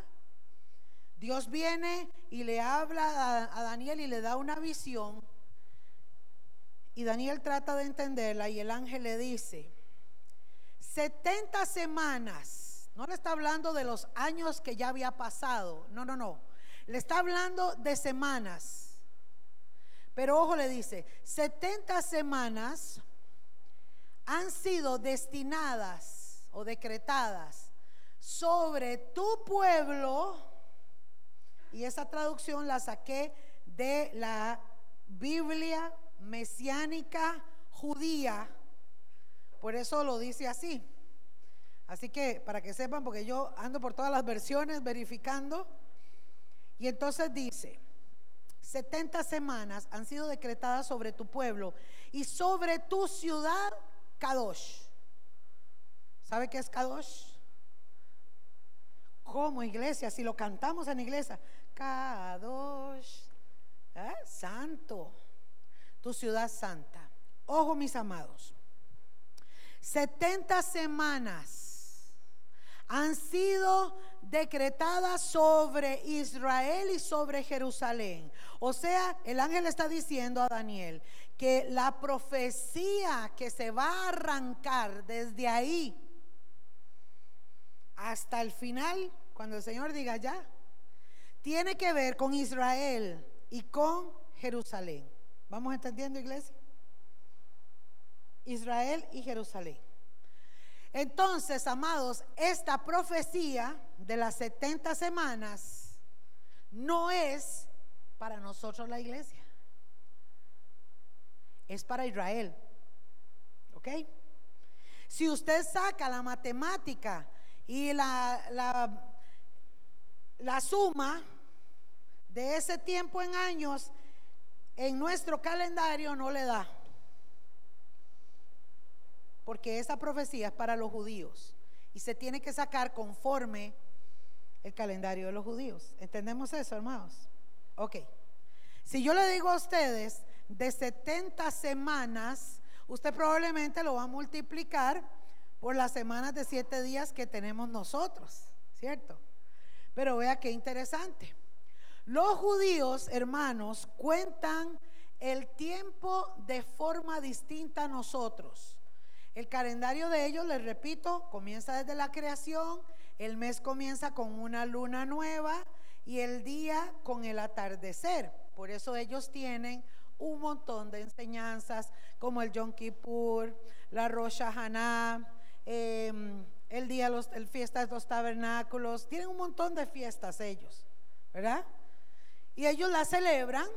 [1.17, 5.25] Dios viene y le habla a, Daniel y le da una visión.
[6.95, 9.73] Y Daniel trata de entenderla y el ángel le dice,
[10.81, 16.17] 70 semanas, no le está hablando de los años que ya había pasado, no, no,
[16.17, 16.41] no,
[16.87, 18.99] le está hablando de semanas.
[20.15, 23.03] Pero ojo le dice, 70 semanas
[24.25, 27.71] han sido destinadas o decretadas
[28.19, 30.46] sobre tu pueblo,
[31.77, 33.35] y esa traducción la saqué
[33.67, 34.59] de la
[35.07, 38.49] Biblia mesiánica judía,
[39.61, 40.83] por eso lo dice así.
[41.87, 45.69] Así que para que sepan, porque yo ando por todas las versiones verificando,
[46.79, 47.79] y entonces dice,
[48.63, 51.75] 70 semanas han sido decretadas sobre tu pueblo
[52.11, 53.71] y sobre tu ciudad
[54.17, 54.81] Kadosh.
[56.23, 57.37] ¿Sabe qué es Kadosh?
[59.23, 61.39] Como iglesia, si lo cantamos en iglesia,
[61.77, 63.21] Kadosh,
[63.95, 64.15] ¿eh?
[64.25, 65.13] santo,
[66.01, 67.11] tu ciudad santa.
[67.45, 68.55] Ojo mis amados,
[69.83, 72.15] 70 semanas
[72.89, 78.33] han sido decretadas sobre Israel y sobre Jerusalén.
[78.59, 81.03] O sea, el ángel está diciendo a Daniel
[81.37, 85.95] que la profecía que se va a arrancar desde ahí
[87.97, 90.43] hasta el final, cuando el Señor diga ya,
[91.47, 95.09] tiene que ver con Israel y con Jerusalén.
[95.49, 96.57] ¿Vamos entendiendo, iglesia?
[98.47, 99.81] Israel y Jerusalén.
[100.93, 106.01] Entonces, amados, esta profecía de las 70 semanas
[106.73, 107.69] no es
[108.19, 109.41] para nosotros la iglesia
[111.69, 112.57] es para Israel.
[113.73, 113.87] ¿Ok?
[115.07, 117.25] Si usted saca la matemática
[117.69, 119.13] y la, la,
[120.39, 121.23] la suma
[122.37, 123.91] de ese tiempo en años,
[124.77, 126.71] en nuestro calendario no le da.
[129.43, 131.55] Porque esa profecía es para los judíos
[131.95, 133.75] y se tiene que sacar conforme
[134.65, 135.97] el calendario de los judíos.
[135.99, 137.31] ¿Entendemos eso, hermanos?
[137.77, 137.97] Ok.
[138.85, 140.21] Si yo le digo a ustedes
[140.51, 145.03] de 70 semanas, usted probablemente lo va a multiplicar
[145.59, 149.19] por las semanas de 7 días que tenemos nosotros, ¿cierto?
[149.95, 151.35] Pero vea qué interesante.
[152.07, 154.79] Los judíos, hermanos, cuentan
[155.19, 158.77] el tiempo de forma distinta a nosotros.
[159.35, 162.81] El calendario de ellos, les repito, comienza desde la creación,
[163.19, 165.67] el mes comienza con una luna nueva
[166.05, 168.33] y el día con el atardecer.
[168.55, 169.85] Por eso ellos tienen
[170.19, 171.91] un montón de enseñanzas
[172.21, 173.53] como el Yom Kippur,
[173.91, 175.29] la Rosh Hashanah,
[175.65, 179.09] em, el día, los, el fiesta de los tabernáculos.
[179.09, 180.87] Tienen un montón de fiestas ellos,
[181.35, 181.65] ¿verdad?
[182.57, 183.69] Y ellos la celebran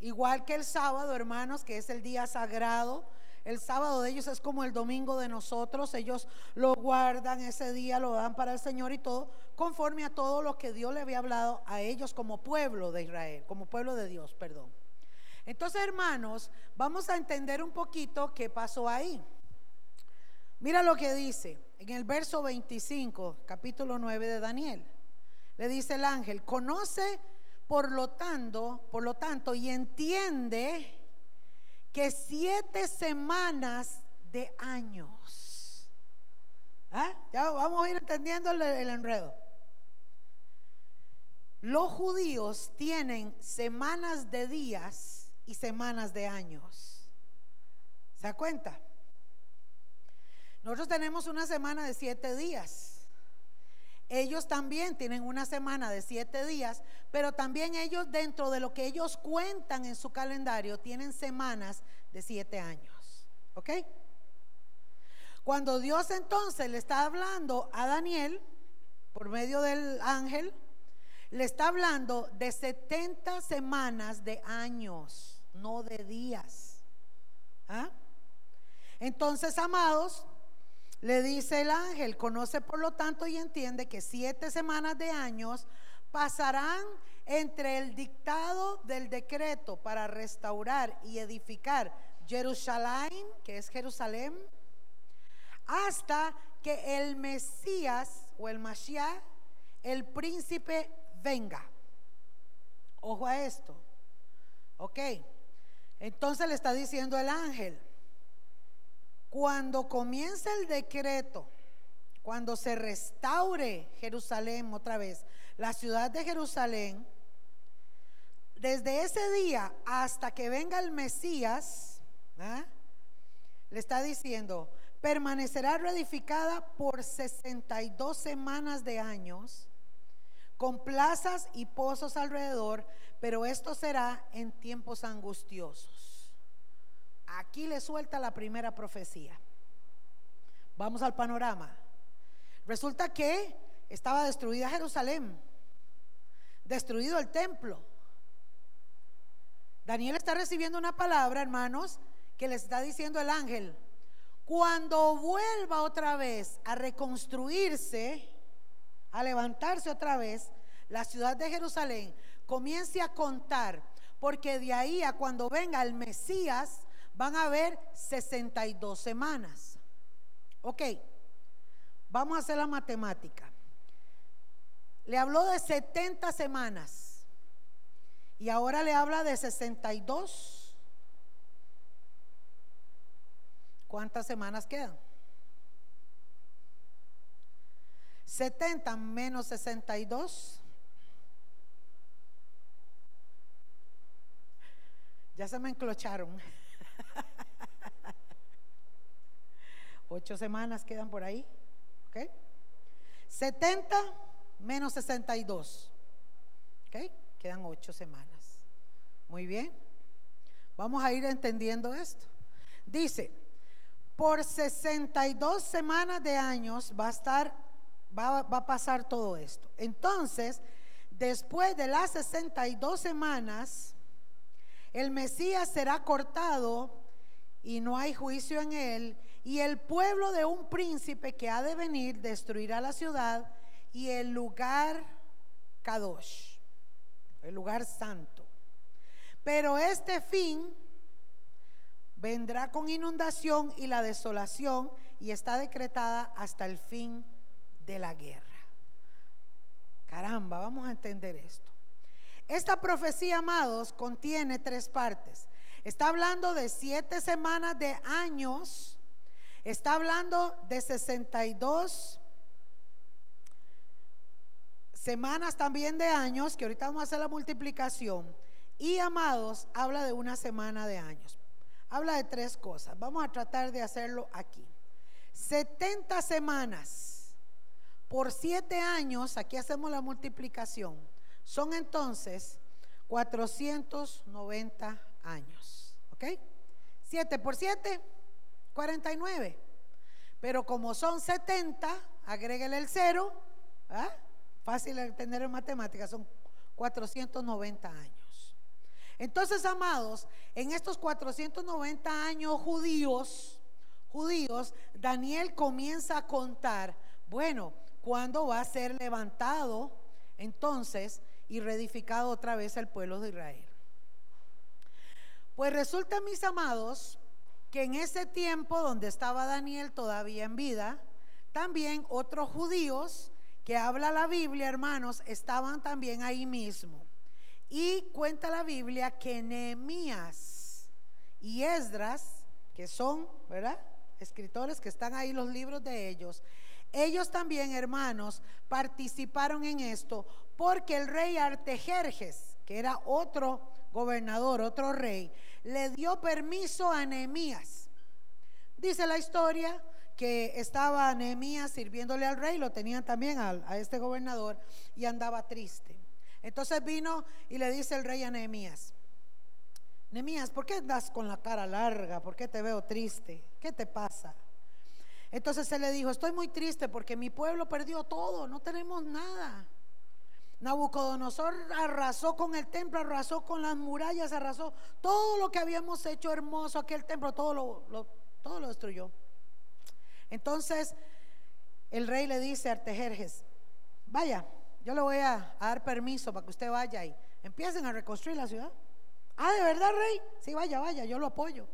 [0.00, 3.04] igual que el sábado, hermanos, que es el día sagrado
[3.44, 5.94] el sábado de ellos es como el domingo de nosotros.
[5.94, 10.42] Ellos lo guardan ese día, lo dan para el Señor y todo, conforme a todo
[10.42, 14.08] lo que Dios le había hablado a ellos como pueblo de Israel, como pueblo de
[14.08, 14.70] Dios, perdón.
[15.44, 19.20] Entonces, hermanos, vamos a entender un poquito qué pasó ahí.
[20.60, 24.86] Mira lo que dice en el verso 25, capítulo 9 de Daniel.
[25.56, 27.18] Le dice el ángel, conoce
[27.72, 30.94] por lo tanto, por lo tanto, y entiende
[31.90, 35.90] que siete semanas de años.
[36.90, 37.10] ¿Ah?
[37.32, 39.34] Ya vamos a ir entendiendo el, el enredo.
[41.62, 47.08] Los judíos tienen semanas de días y semanas de años.
[48.16, 48.78] ¿Se da cuenta?
[50.62, 52.91] Nosotros tenemos una semana de siete días.
[54.14, 58.84] Ellos también tienen una semana de siete días, pero también ellos dentro de lo que
[58.84, 63.26] ellos cuentan en su calendario tienen semanas de siete años.
[63.54, 63.70] ¿Ok?
[65.44, 68.42] Cuando Dios entonces le está hablando a Daniel,
[69.14, 70.52] por medio del ángel,
[71.30, 76.84] le está hablando de 70 semanas de años, no de días.
[77.66, 77.88] ¿Ah?
[79.00, 80.26] Entonces, amados,
[81.02, 85.66] le dice el ángel, conoce por lo tanto y entiende que siete semanas de años
[86.12, 86.84] pasarán
[87.26, 91.92] entre el dictado del decreto para restaurar y edificar
[92.28, 93.12] Jerusalén,
[93.42, 94.32] que es Jerusalén,
[95.66, 99.22] hasta que el Mesías o el Mashiach,
[99.82, 100.88] el príncipe,
[101.20, 101.68] venga.
[103.00, 103.74] Ojo a esto.
[104.76, 105.00] Ok.
[105.98, 107.80] Entonces le está diciendo el ángel,
[109.32, 111.48] cuando comience el decreto,
[112.20, 115.24] cuando se restaure Jerusalén otra vez,
[115.56, 117.06] la ciudad de Jerusalén,
[118.56, 122.02] desde ese día hasta que venga el Mesías,
[122.38, 122.66] ¿ah?
[123.70, 129.66] le está diciendo, permanecerá reedificada por 62 semanas de años,
[130.58, 132.86] con plazas y pozos alrededor,
[133.18, 136.11] pero esto será en tiempos angustiosos.
[137.34, 139.38] Aquí le suelta la primera profecía.
[140.76, 141.74] Vamos al panorama.
[142.66, 143.56] Resulta que
[143.88, 145.40] estaba destruida Jerusalén,
[146.64, 147.82] destruido el templo.
[149.84, 151.98] Daniel está recibiendo una palabra, hermanos,
[152.36, 153.76] que le está diciendo el ángel.
[154.44, 158.28] Cuando vuelva otra vez a reconstruirse,
[159.10, 160.50] a levantarse otra vez,
[160.88, 162.14] la ciudad de Jerusalén
[162.46, 163.82] comience a contar,
[164.20, 166.80] porque de ahí a cuando venga el Mesías,
[167.22, 169.78] van a haber 62 semanas.
[170.60, 170.82] Ok,
[172.08, 173.48] vamos a hacer la matemática.
[175.04, 177.28] Le habló de 70 semanas
[178.40, 180.76] y ahora le habla de 62.
[183.86, 184.98] ¿Cuántas semanas quedan?
[188.24, 190.60] 70 menos 62.
[195.36, 196.61] Ya se me enclocharon.
[200.12, 201.42] Ocho semanas quedan por ahí.
[202.08, 202.30] ¿Ok?
[203.28, 203.96] 70
[204.58, 205.90] menos 62.
[206.88, 207.10] ¿Ok?
[207.38, 208.60] Quedan ocho semanas.
[209.28, 209.72] Muy bien.
[210.76, 212.26] Vamos a ir entendiendo esto.
[212.84, 213.32] Dice,
[214.14, 217.54] por 62 semanas de años va a estar,
[218.16, 219.70] va, va a pasar todo esto.
[219.78, 220.60] Entonces,
[221.10, 223.94] después de las 62 semanas,
[224.92, 227.00] el Mesías será cortado
[227.62, 231.74] y no hay juicio en él, y el pueblo de un príncipe que ha de
[231.74, 233.50] venir destruirá la ciudad
[233.92, 235.04] y el lugar
[235.82, 236.58] Kadosh,
[237.42, 238.46] el lugar santo.
[239.42, 240.74] Pero este fin
[242.16, 247.24] vendrá con inundación y la desolación y está decretada hasta el fin
[247.84, 248.46] de la guerra.
[250.06, 251.70] Caramba, vamos a entender esto.
[252.46, 255.48] Esta profecía, amados, contiene tres partes.
[255.84, 258.98] Está hablando de siete semanas de años.
[259.64, 262.20] Está hablando de 62
[265.02, 268.36] Semanas también de años, que ahorita vamos a hacer la multiplicación.
[268.78, 271.40] Y amados, habla de una semana de años.
[271.90, 272.96] Habla de tres cosas.
[273.00, 274.64] Vamos a tratar de hacerlo aquí.
[275.32, 277.34] 70 semanas
[278.06, 280.96] por 7 años, aquí hacemos la multiplicación.
[281.42, 282.60] Son entonces
[283.08, 285.96] 490 años.
[286.12, 286.24] ¿Ok?
[287.08, 288.00] 7 por 7,
[288.72, 289.58] 49.
[290.40, 291.88] Pero como son 70,
[292.26, 293.32] agréguele el cero.
[293.88, 294.08] ¿ah?
[294.64, 296.26] Fácil de entender en matemáticas, son
[296.74, 298.56] 490 años.
[299.18, 303.60] Entonces, amados, en estos 490 años judíos,
[304.08, 306.96] judíos, Daniel comienza a contar,
[307.28, 309.92] bueno, ¿cuándo va a ser levantado
[310.38, 313.64] entonces y reedificado otra vez el pueblo de Israel?
[315.54, 317.18] Pues resulta, mis amados,
[317.72, 321.02] que en ese tiempo donde estaba Daniel todavía en vida,
[321.52, 323.32] también otros judíos
[323.64, 327.06] que habla la Biblia, hermanos, estaban también ahí mismo.
[327.70, 330.86] Y cuenta la Biblia que Nehemías
[331.40, 332.44] y Esdras,
[332.74, 333.80] que son, ¿verdad?
[334.20, 336.42] Escritores que están ahí los libros de ellos,
[336.92, 340.26] ellos también, hermanos, participaron en esto
[340.58, 343.62] porque el rey Artejerjes, que era otro
[343.92, 345.32] gobernador, otro rey,
[345.64, 347.88] le dio permiso a Nehemías.
[348.76, 349.82] Dice la historia
[350.16, 354.58] que estaba Nehemías sirviéndole al rey, lo tenían también a, a este gobernador
[354.96, 355.96] y andaba triste.
[356.42, 358.92] Entonces vino y le dice el rey a Nehemías,
[360.12, 362.20] Nehemías, ¿por qué andas con la cara larga?
[362.20, 363.42] ¿Por qué te veo triste?
[363.58, 364.34] ¿Qué te pasa?
[365.30, 369.66] Entonces él le dijo, estoy muy triste porque mi pueblo perdió todo, no tenemos nada.
[370.62, 376.32] Nabucodonosor arrasó con el templo, arrasó con las murallas, arrasó todo lo que habíamos hecho
[376.32, 378.06] hermoso, aquel templo, todo lo,
[378.42, 379.10] todo lo destruyó.
[380.30, 380.94] Entonces
[381.90, 383.44] el rey le dice a Artejerjes,
[384.06, 384.46] vaya,
[384.84, 388.46] yo le voy a, dar permiso para que usted vaya y empiecen a reconstruir la
[388.46, 388.70] ciudad.
[389.36, 390.20] Ah, ¿de verdad, rey?
[390.42, 391.66] Sí, vaya, vaya, yo lo apoyo.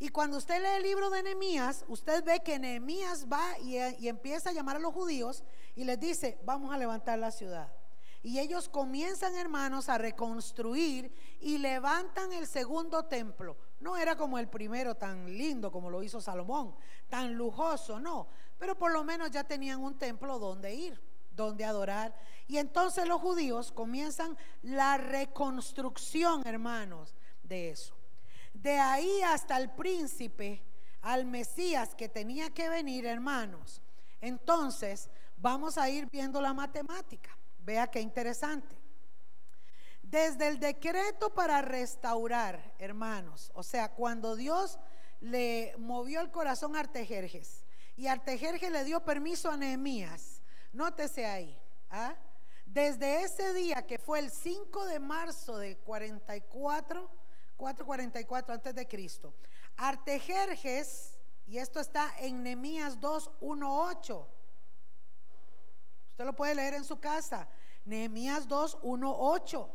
[0.00, 4.08] Y cuando usted lee el libro de Nehemías, usted ve que Nehemías va y, y,
[4.08, 5.44] empieza a llamar a los judíos
[5.76, 7.70] y les dice, vamos a levantar la ciudad.
[8.22, 13.56] Y ellos comienzan, hermanos, a reconstruir y levantan el segundo templo.
[13.80, 16.74] No era como el primero tan lindo como lo hizo Salomón,
[17.08, 18.28] tan lujoso, no.
[18.58, 21.10] Pero por lo menos ya tenían un templo donde ir
[21.40, 22.14] donde adorar.
[22.46, 27.94] Y entonces los judíos comienzan la reconstrucción, hermanos, de eso.
[28.52, 30.62] De ahí hasta el príncipe,
[31.02, 33.80] al Mesías que tenía que venir, hermanos.
[34.20, 37.36] Entonces, vamos a ir viendo la matemática.
[37.62, 38.76] Vea qué interesante.
[40.02, 44.78] Desde el decreto para restaurar, hermanos, o sea, cuando Dios
[45.20, 47.64] le movió el corazón a Artejerjes
[47.96, 50.40] y Artejerjes le dio permiso a Nehemías
[50.72, 51.58] Nótese ahí.
[51.90, 52.14] ¿ah?
[52.64, 57.10] Desde ese día que fue el 5 de marzo de 44,
[57.56, 59.34] 444 antes de Cristo,
[59.76, 64.28] Artejerjes, y esto está en Nehemías 2, 1, 8.
[66.20, 67.48] Usted lo puede leer en su casa.
[67.86, 69.70] Nehemías 2, 1, 8.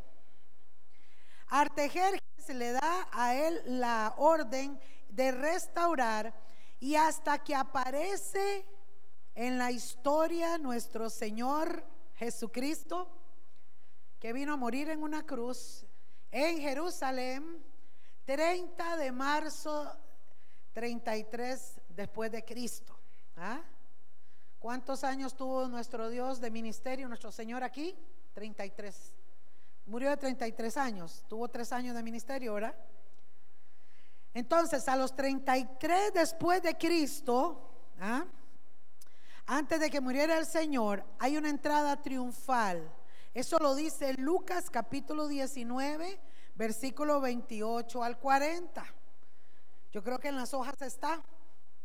[1.48, 4.80] Artejerjes le da a él la orden
[5.10, 6.32] de restaurar
[6.80, 8.64] y hasta que aparece
[9.34, 11.84] en la historia nuestro Señor
[12.14, 13.10] Jesucristo,
[14.20, 15.84] que vino a morir en una cruz
[16.30, 17.66] en Jerusalén,
[18.26, 19.91] 30 de marzo
[20.74, 22.96] 33 después de Cristo.
[23.36, 23.64] ¿Ah?
[24.66, 27.95] ¿Cuántos años tuvo nuestro Dios de ministerio, nuestro Señor aquí?
[28.34, 29.13] 33.
[29.86, 32.74] Murió de 33 años, tuvo tres años de ministerio, ¿verdad?
[34.34, 37.61] Entonces, a los 33 después de Cristo,
[37.99, 38.26] ¿ah?
[39.45, 42.91] antes de que muriera el Señor, hay una entrada triunfal.
[43.36, 46.20] Eso lo dice Lucas capítulo 19,
[46.55, 48.84] versículo 28 al 40.
[49.91, 51.22] Yo creo que en las hojas está.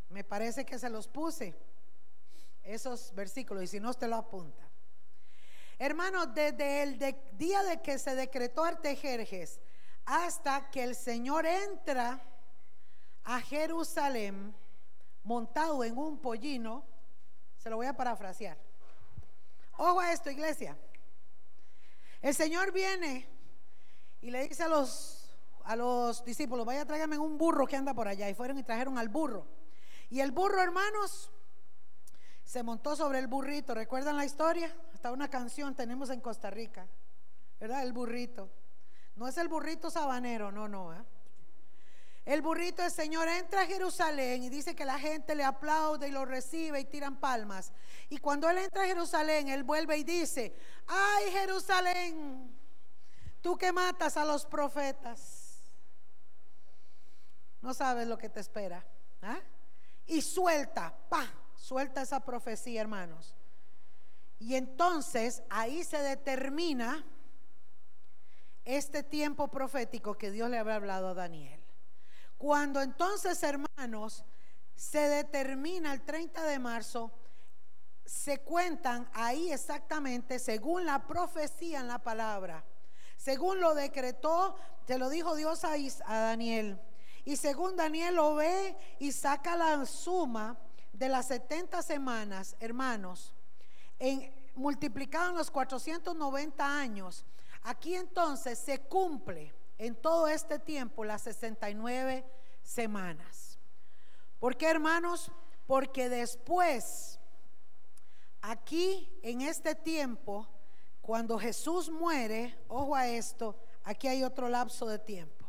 [0.09, 1.55] Me parece que se los puse.
[2.63, 3.63] Esos versículos.
[3.63, 4.67] Y si no, usted lo apunta.
[5.79, 6.99] Hermano, desde el
[7.33, 9.59] día de que se decretó Artejerjes
[10.05, 12.21] hasta que el Señor entra
[13.23, 14.53] a Jerusalén
[15.23, 16.83] montado en un pollino,
[17.57, 18.57] se lo voy a parafrasear.
[19.77, 20.77] Ojo a esto, iglesia.
[22.21, 23.27] El Señor viene
[24.21, 28.07] y le dice a los, a los discípulos, vaya tráigame un burro que anda por
[28.07, 28.29] allá.
[28.29, 29.47] Y fueron y trajeron al burro.
[30.09, 31.31] Y el burro, hermanos,
[32.51, 33.73] se montó sobre el burrito.
[33.73, 34.75] ¿Recuerdan la historia?
[34.93, 36.85] Hasta una canción tenemos en Costa Rica.
[37.61, 37.83] ¿Verdad?
[37.83, 38.49] El burrito.
[39.15, 40.93] No es el burrito sabanero, no, no.
[40.93, 41.01] ¿eh?
[42.25, 46.11] El burrito del Señor entra a Jerusalén y dice que la gente le aplaude y
[46.11, 47.71] lo recibe y tiran palmas.
[48.09, 50.53] Y cuando él entra a Jerusalén, él vuelve y dice,
[50.87, 52.53] ay Jerusalén,
[53.41, 55.61] tú que matas a los profetas,
[57.61, 58.85] no sabes lo que te espera.
[59.21, 59.39] ¿ah?
[60.05, 61.25] Y suelta, pa,
[61.61, 63.35] suelta esa profecía, hermanos.
[64.39, 67.05] Y entonces ahí se determina
[68.65, 71.61] este tiempo profético que Dios le había hablado a Daniel.
[72.37, 74.25] Cuando entonces, hermanos,
[74.75, 77.11] se determina el 30 de marzo,
[78.03, 82.65] se cuentan ahí exactamente, según la profecía en la palabra,
[83.17, 84.55] según lo decretó,
[84.87, 86.81] te lo dijo Dios a Daniel.
[87.23, 90.57] Y según Daniel lo ve y saca la suma
[91.01, 93.33] de las 70 semanas, hermanos,
[93.97, 97.25] en, multiplicado en los 490 años,
[97.63, 102.23] aquí entonces se cumple en todo este tiempo las 69
[102.61, 103.57] semanas.
[104.39, 105.31] ¿Por qué, hermanos?
[105.65, 107.19] Porque después,
[108.39, 110.47] aquí en este tiempo,
[111.01, 115.40] cuando Jesús muere, ojo a esto, aquí hay otro lapso de tiempo.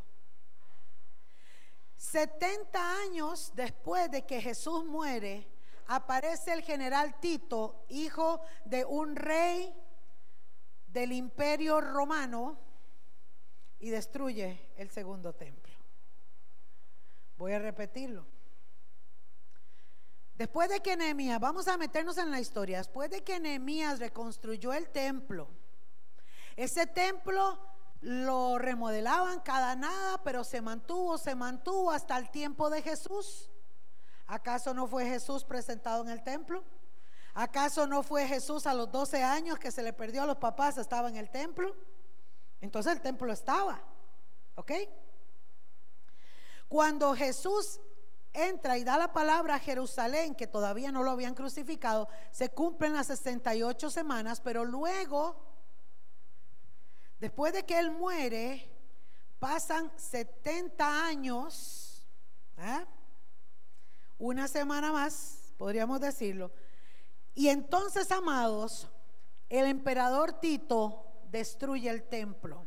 [2.03, 5.47] 70 años después de que Jesús muere,
[5.87, 9.73] aparece el general Tito, hijo de un rey
[10.89, 12.59] del imperio romano,
[13.79, 15.73] y destruye el segundo templo.
[17.39, 18.27] Voy a repetirlo.
[20.35, 24.73] Después de que Nehemías, vamos a meternos en la historia, después de que Nehemías reconstruyó
[24.73, 25.49] el templo,
[26.57, 27.72] ese templo
[28.03, 33.49] lo remodelaban cada nada, pero se mantuvo, se mantuvo hasta el tiempo de Jesús.
[34.27, 36.65] ¿Acaso no fue Jesús presentado en el templo?
[37.33, 40.77] ¿Acaso no fue Jesús a los 12 años que se le perdió a los papás,
[40.79, 41.75] estaba en el templo?
[42.61, 43.81] Entonces el templo estaba.
[44.57, 44.73] ¿Ok?
[46.69, 47.81] Cuando Jesús
[48.33, 52.95] entra y da la palabra a Jerusalén, que todavía no lo habían crucificado, se cumplen
[52.95, 55.37] las 68 semanas, pero luego,
[57.23, 58.69] después de que Él muere,
[59.39, 62.05] pasan 70 años,
[62.59, 62.85] ¿eh?
[64.19, 66.51] una semana más, podríamos decirlo,
[67.33, 68.89] y entonces, amados,
[69.49, 72.67] el emperador Tito destruye el templo.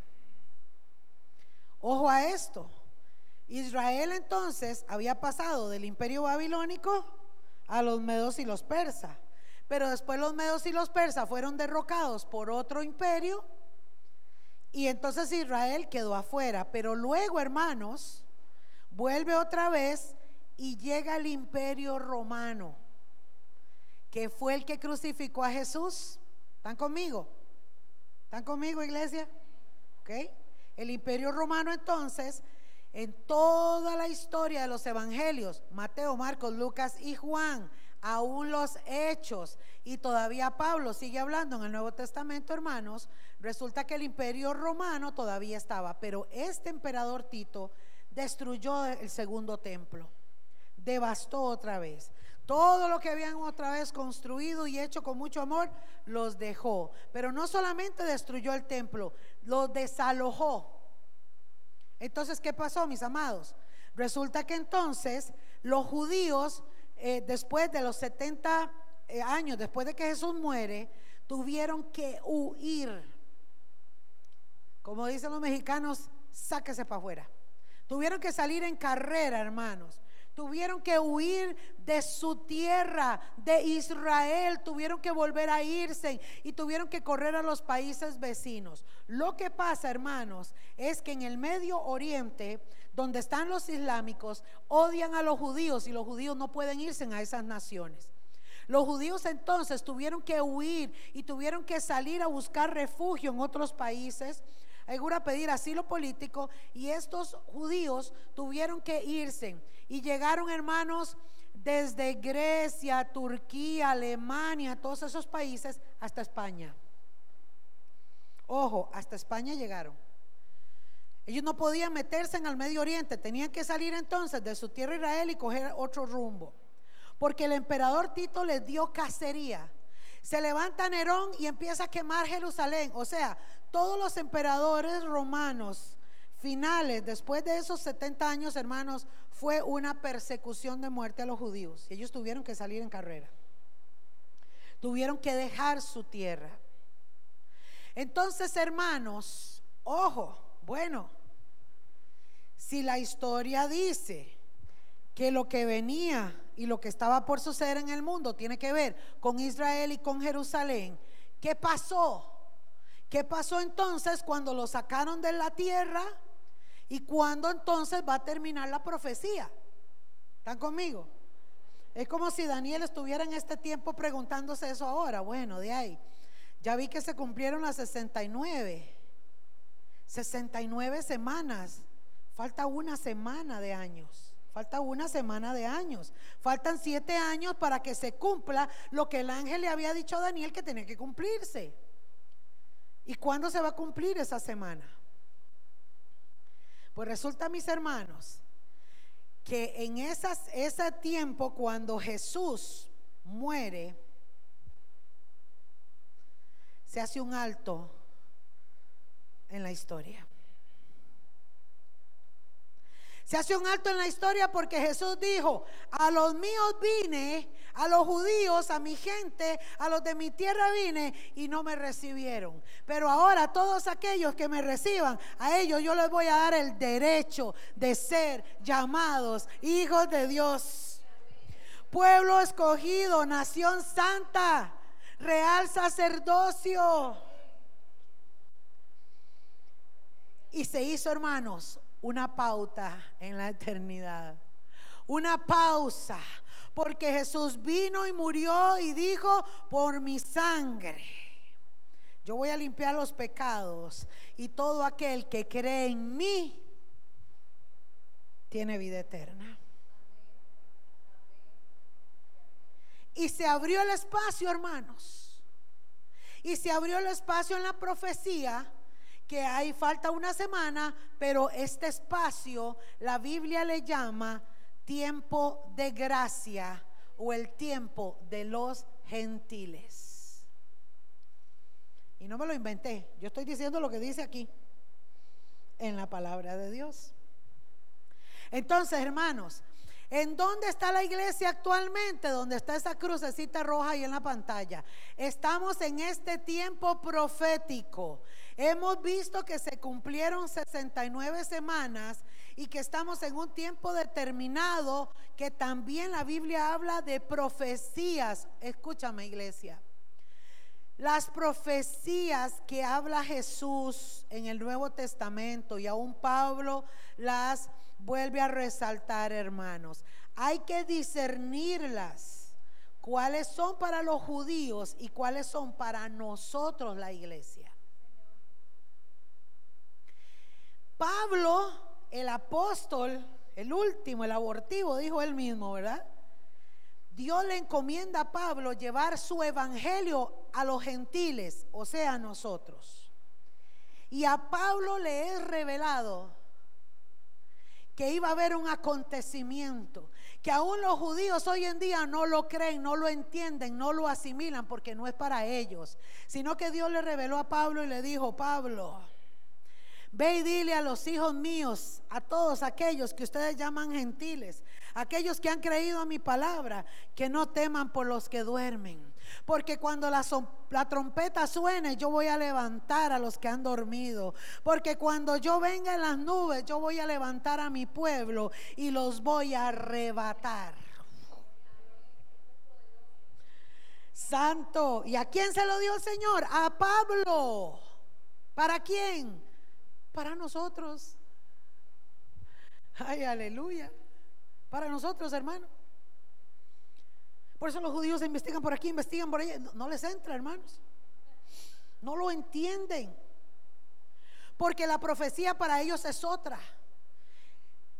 [1.81, 2.71] Ojo a esto.
[3.47, 7.05] Israel entonces había pasado del imperio babilónico
[7.67, 9.17] a los medos y los persas.
[9.67, 13.43] Pero después los medos y los persas fueron derrocados por otro imperio
[14.75, 16.69] y entonces Israel quedó afuera.
[16.69, 18.25] Pero luego, hermanos,
[18.89, 20.17] vuelve otra vez
[20.57, 22.75] y llega el imperio romano,
[24.11, 26.19] que fue el que crucificó a Jesús.
[26.57, 27.29] ¿Están conmigo?
[28.25, 29.29] ¿Están conmigo, iglesia?
[30.01, 30.09] ¿Ok?
[30.75, 32.43] El imperio romano entonces,
[32.91, 37.71] en toda la historia de los evangelios, Mateo, Marcos, Lucas y Juan,
[38.01, 43.07] aún los hechos, y todavía Pablo sigue hablando en el Nuevo Testamento, hermanos,
[43.39, 47.71] resulta que el imperio romano todavía estaba, pero este emperador Tito
[48.09, 50.09] destruyó el segundo templo,
[50.77, 52.11] devastó otra vez.
[52.45, 55.69] Todo lo que habían otra vez construido y hecho con mucho amor,
[56.05, 56.91] los dejó.
[57.11, 59.13] Pero no solamente destruyó el templo,
[59.43, 60.71] lo desalojó.
[61.99, 63.55] Entonces, ¿qué pasó, mis amados?
[63.95, 65.33] Resulta que entonces
[65.63, 66.63] los judíos,
[66.97, 68.71] eh, después de los 70
[69.07, 70.91] eh, años, después de que Jesús muere,
[71.25, 73.14] tuvieron que huir.
[74.85, 77.29] Como dicen los mexicanos, sáquese para afuera.
[77.87, 79.99] Tuvieron que salir en carrera, hermanos.
[80.35, 84.61] Tuvieron que huir de su tierra, de Israel.
[84.63, 88.85] Tuvieron que volver a irse y tuvieron que correr a los países vecinos.
[89.07, 92.61] Lo que pasa, hermanos, es que en el Medio Oriente,
[92.93, 97.21] donde están los islámicos, odian a los judíos y los judíos no pueden irse a
[97.23, 98.11] esas naciones.
[98.67, 103.73] Los judíos entonces tuvieron que huir y tuvieron que salir a buscar refugio en otros
[103.73, 104.43] países
[104.87, 109.55] a pedir asilo político y estos judíos tuvieron que irse
[109.87, 111.17] y llegaron hermanos
[111.53, 116.75] desde Grecia, Turquía, Alemania, todos esos países hasta España.
[118.47, 119.95] Ojo, hasta España llegaron.
[121.25, 124.95] Ellos no podían meterse en el Medio Oriente, tenían que salir entonces de su tierra
[124.95, 126.53] Israel y coger otro rumbo.
[127.17, 129.71] Porque el emperador Tito les dio cacería.
[130.25, 132.89] Se levanta Nerón y empieza a quemar Jerusalén.
[132.95, 133.37] O sea,
[133.69, 135.99] todos los emperadores romanos
[136.37, 141.85] finales, después de esos 70 años, hermanos, fue una persecución de muerte a los judíos.
[141.91, 143.29] Y ellos tuvieron que salir en carrera.
[144.79, 146.57] Tuvieron que dejar su tierra.
[147.93, 151.07] Entonces, hermanos, ojo, bueno,
[152.57, 154.34] si la historia dice
[155.15, 158.73] que lo que venía y lo que estaba por suceder en el mundo tiene que
[158.73, 160.99] ver con Israel y con Jerusalén,
[161.39, 162.31] ¿qué pasó?
[163.09, 166.03] ¿Qué pasó entonces cuando lo sacaron de la tierra?
[166.89, 169.49] ¿Y cuándo entonces va a terminar la profecía?
[170.37, 171.07] ¿Están conmigo?
[171.93, 175.21] Es como si Daniel estuviera en este tiempo preguntándose eso ahora.
[175.21, 175.99] Bueno, de ahí.
[176.61, 178.97] Ya vi que se cumplieron las 69.
[180.05, 181.83] 69 semanas.
[182.33, 184.24] Falta una semana de años.
[184.55, 186.13] Falta una semana de años.
[186.39, 190.21] Faltan siete años para que se cumpla lo que el ángel le había dicho a
[190.21, 191.75] Daniel que tenía que cumplirse.
[193.03, 194.89] ¿Y cuándo se va a cumplir esa semana?
[196.93, 198.39] Pues resulta, mis hermanos,
[199.43, 202.89] que en esas, ese tiempo cuando Jesús
[203.25, 204.01] muere,
[206.85, 207.93] se hace un alto
[209.49, 210.24] en la historia.
[213.25, 217.87] Se hace un alto en la historia porque Jesús dijo, a los míos vine, a
[217.87, 222.61] los judíos, a mi gente, a los de mi tierra vine y no me recibieron.
[222.85, 226.77] Pero ahora todos aquellos que me reciban, a ellos yo les voy a dar el
[226.77, 231.01] derecho de ser llamados hijos de Dios.
[231.89, 234.71] Pueblo escogido, nación santa,
[235.17, 237.17] real sacerdocio.
[240.51, 244.35] Y se hizo, hermanos, una pauta en la eternidad.
[245.07, 246.19] Una pausa.
[246.75, 251.03] Porque Jesús vino y murió y dijo, por mi sangre.
[252.23, 256.61] Yo voy a limpiar los pecados y todo aquel que cree en mí
[258.49, 259.57] tiene vida eterna.
[263.15, 265.43] Y se abrió el espacio, hermanos.
[266.43, 268.71] Y se abrió el espacio en la profecía
[269.27, 274.43] que hay falta una semana, pero este espacio la Biblia le llama
[274.83, 276.83] tiempo de gracia
[277.17, 280.45] o el tiempo de los gentiles.
[282.19, 284.49] Y no me lo inventé, yo estoy diciendo lo que dice aquí
[285.77, 287.13] en la palabra de Dios.
[288.51, 289.63] Entonces, hermanos,
[290.09, 292.29] ¿En dónde está la iglesia actualmente?
[292.29, 294.83] Donde está esa crucecita roja ahí en la pantalla.
[295.17, 298.21] Estamos en este tiempo profético.
[298.57, 302.19] Hemos visto que se cumplieron 69 semanas
[302.55, 308.47] y que estamos en un tiempo determinado que también la Biblia habla de profecías.
[308.61, 309.81] Escúchame iglesia.
[310.97, 316.85] Las profecías que habla Jesús en el Nuevo Testamento y aún Pablo
[317.17, 320.05] las vuelve a resaltar, hermanos.
[320.37, 322.53] Hay que discernirlas.
[323.01, 327.64] ¿Cuáles son para los judíos y cuáles son para nosotros la iglesia?
[330.97, 331.71] Pablo,
[332.11, 333.25] el apóstol,
[333.55, 336.05] el último, el abortivo, dijo él mismo, ¿verdad?
[337.11, 343.11] Dios le encomienda a Pablo llevar su evangelio a los gentiles, o sea, a nosotros.
[344.09, 346.35] Y a Pablo le es revelado
[347.95, 350.09] que iba a haber un acontecimiento,
[350.41, 354.09] que aún los judíos hoy en día no lo creen, no lo entienden, no lo
[354.09, 358.01] asimilan porque no es para ellos, sino que Dios le reveló a Pablo y le
[358.01, 359.01] dijo, Pablo,
[360.15, 364.63] Ve y dile a los hijos míos, a todos aquellos que ustedes llaman gentiles,
[364.93, 369.13] aquellos que han creído a mi palabra, que no teman por los que duermen.
[369.45, 370.23] Porque cuando la,
[370.69, 374.33] la, trompeta suene, yo voy a levantar a los que han dormido.
[374.63, 378.91] Porque cuando yo venga en las nubes, yo voy a levantar a mi pueblo y
[378.91, 380.75] los voy a arrebatar.
[384.13, 385.03] Santo.
[385.05, 386.45] ¿Y a quién se lo dio el Señor?
[386.49, 387.81] A Pablo.
[388.53, 389.43] ¿Para quién?
[390.15, 391.17] Para nosotros.
[392.95, 393.91] Ay, aleluya.
[394.69, 395.67] Para nosotros, hermano.
[397.59, 399.59] Por eso los judíos investigan por aquí, investigan por allá.
[399.73, 400.79] No, les entra, hermanos.
[401.99, 403.13] No lo entienden.
[404.55, 406.59] Porque la profecía para ellos es otra.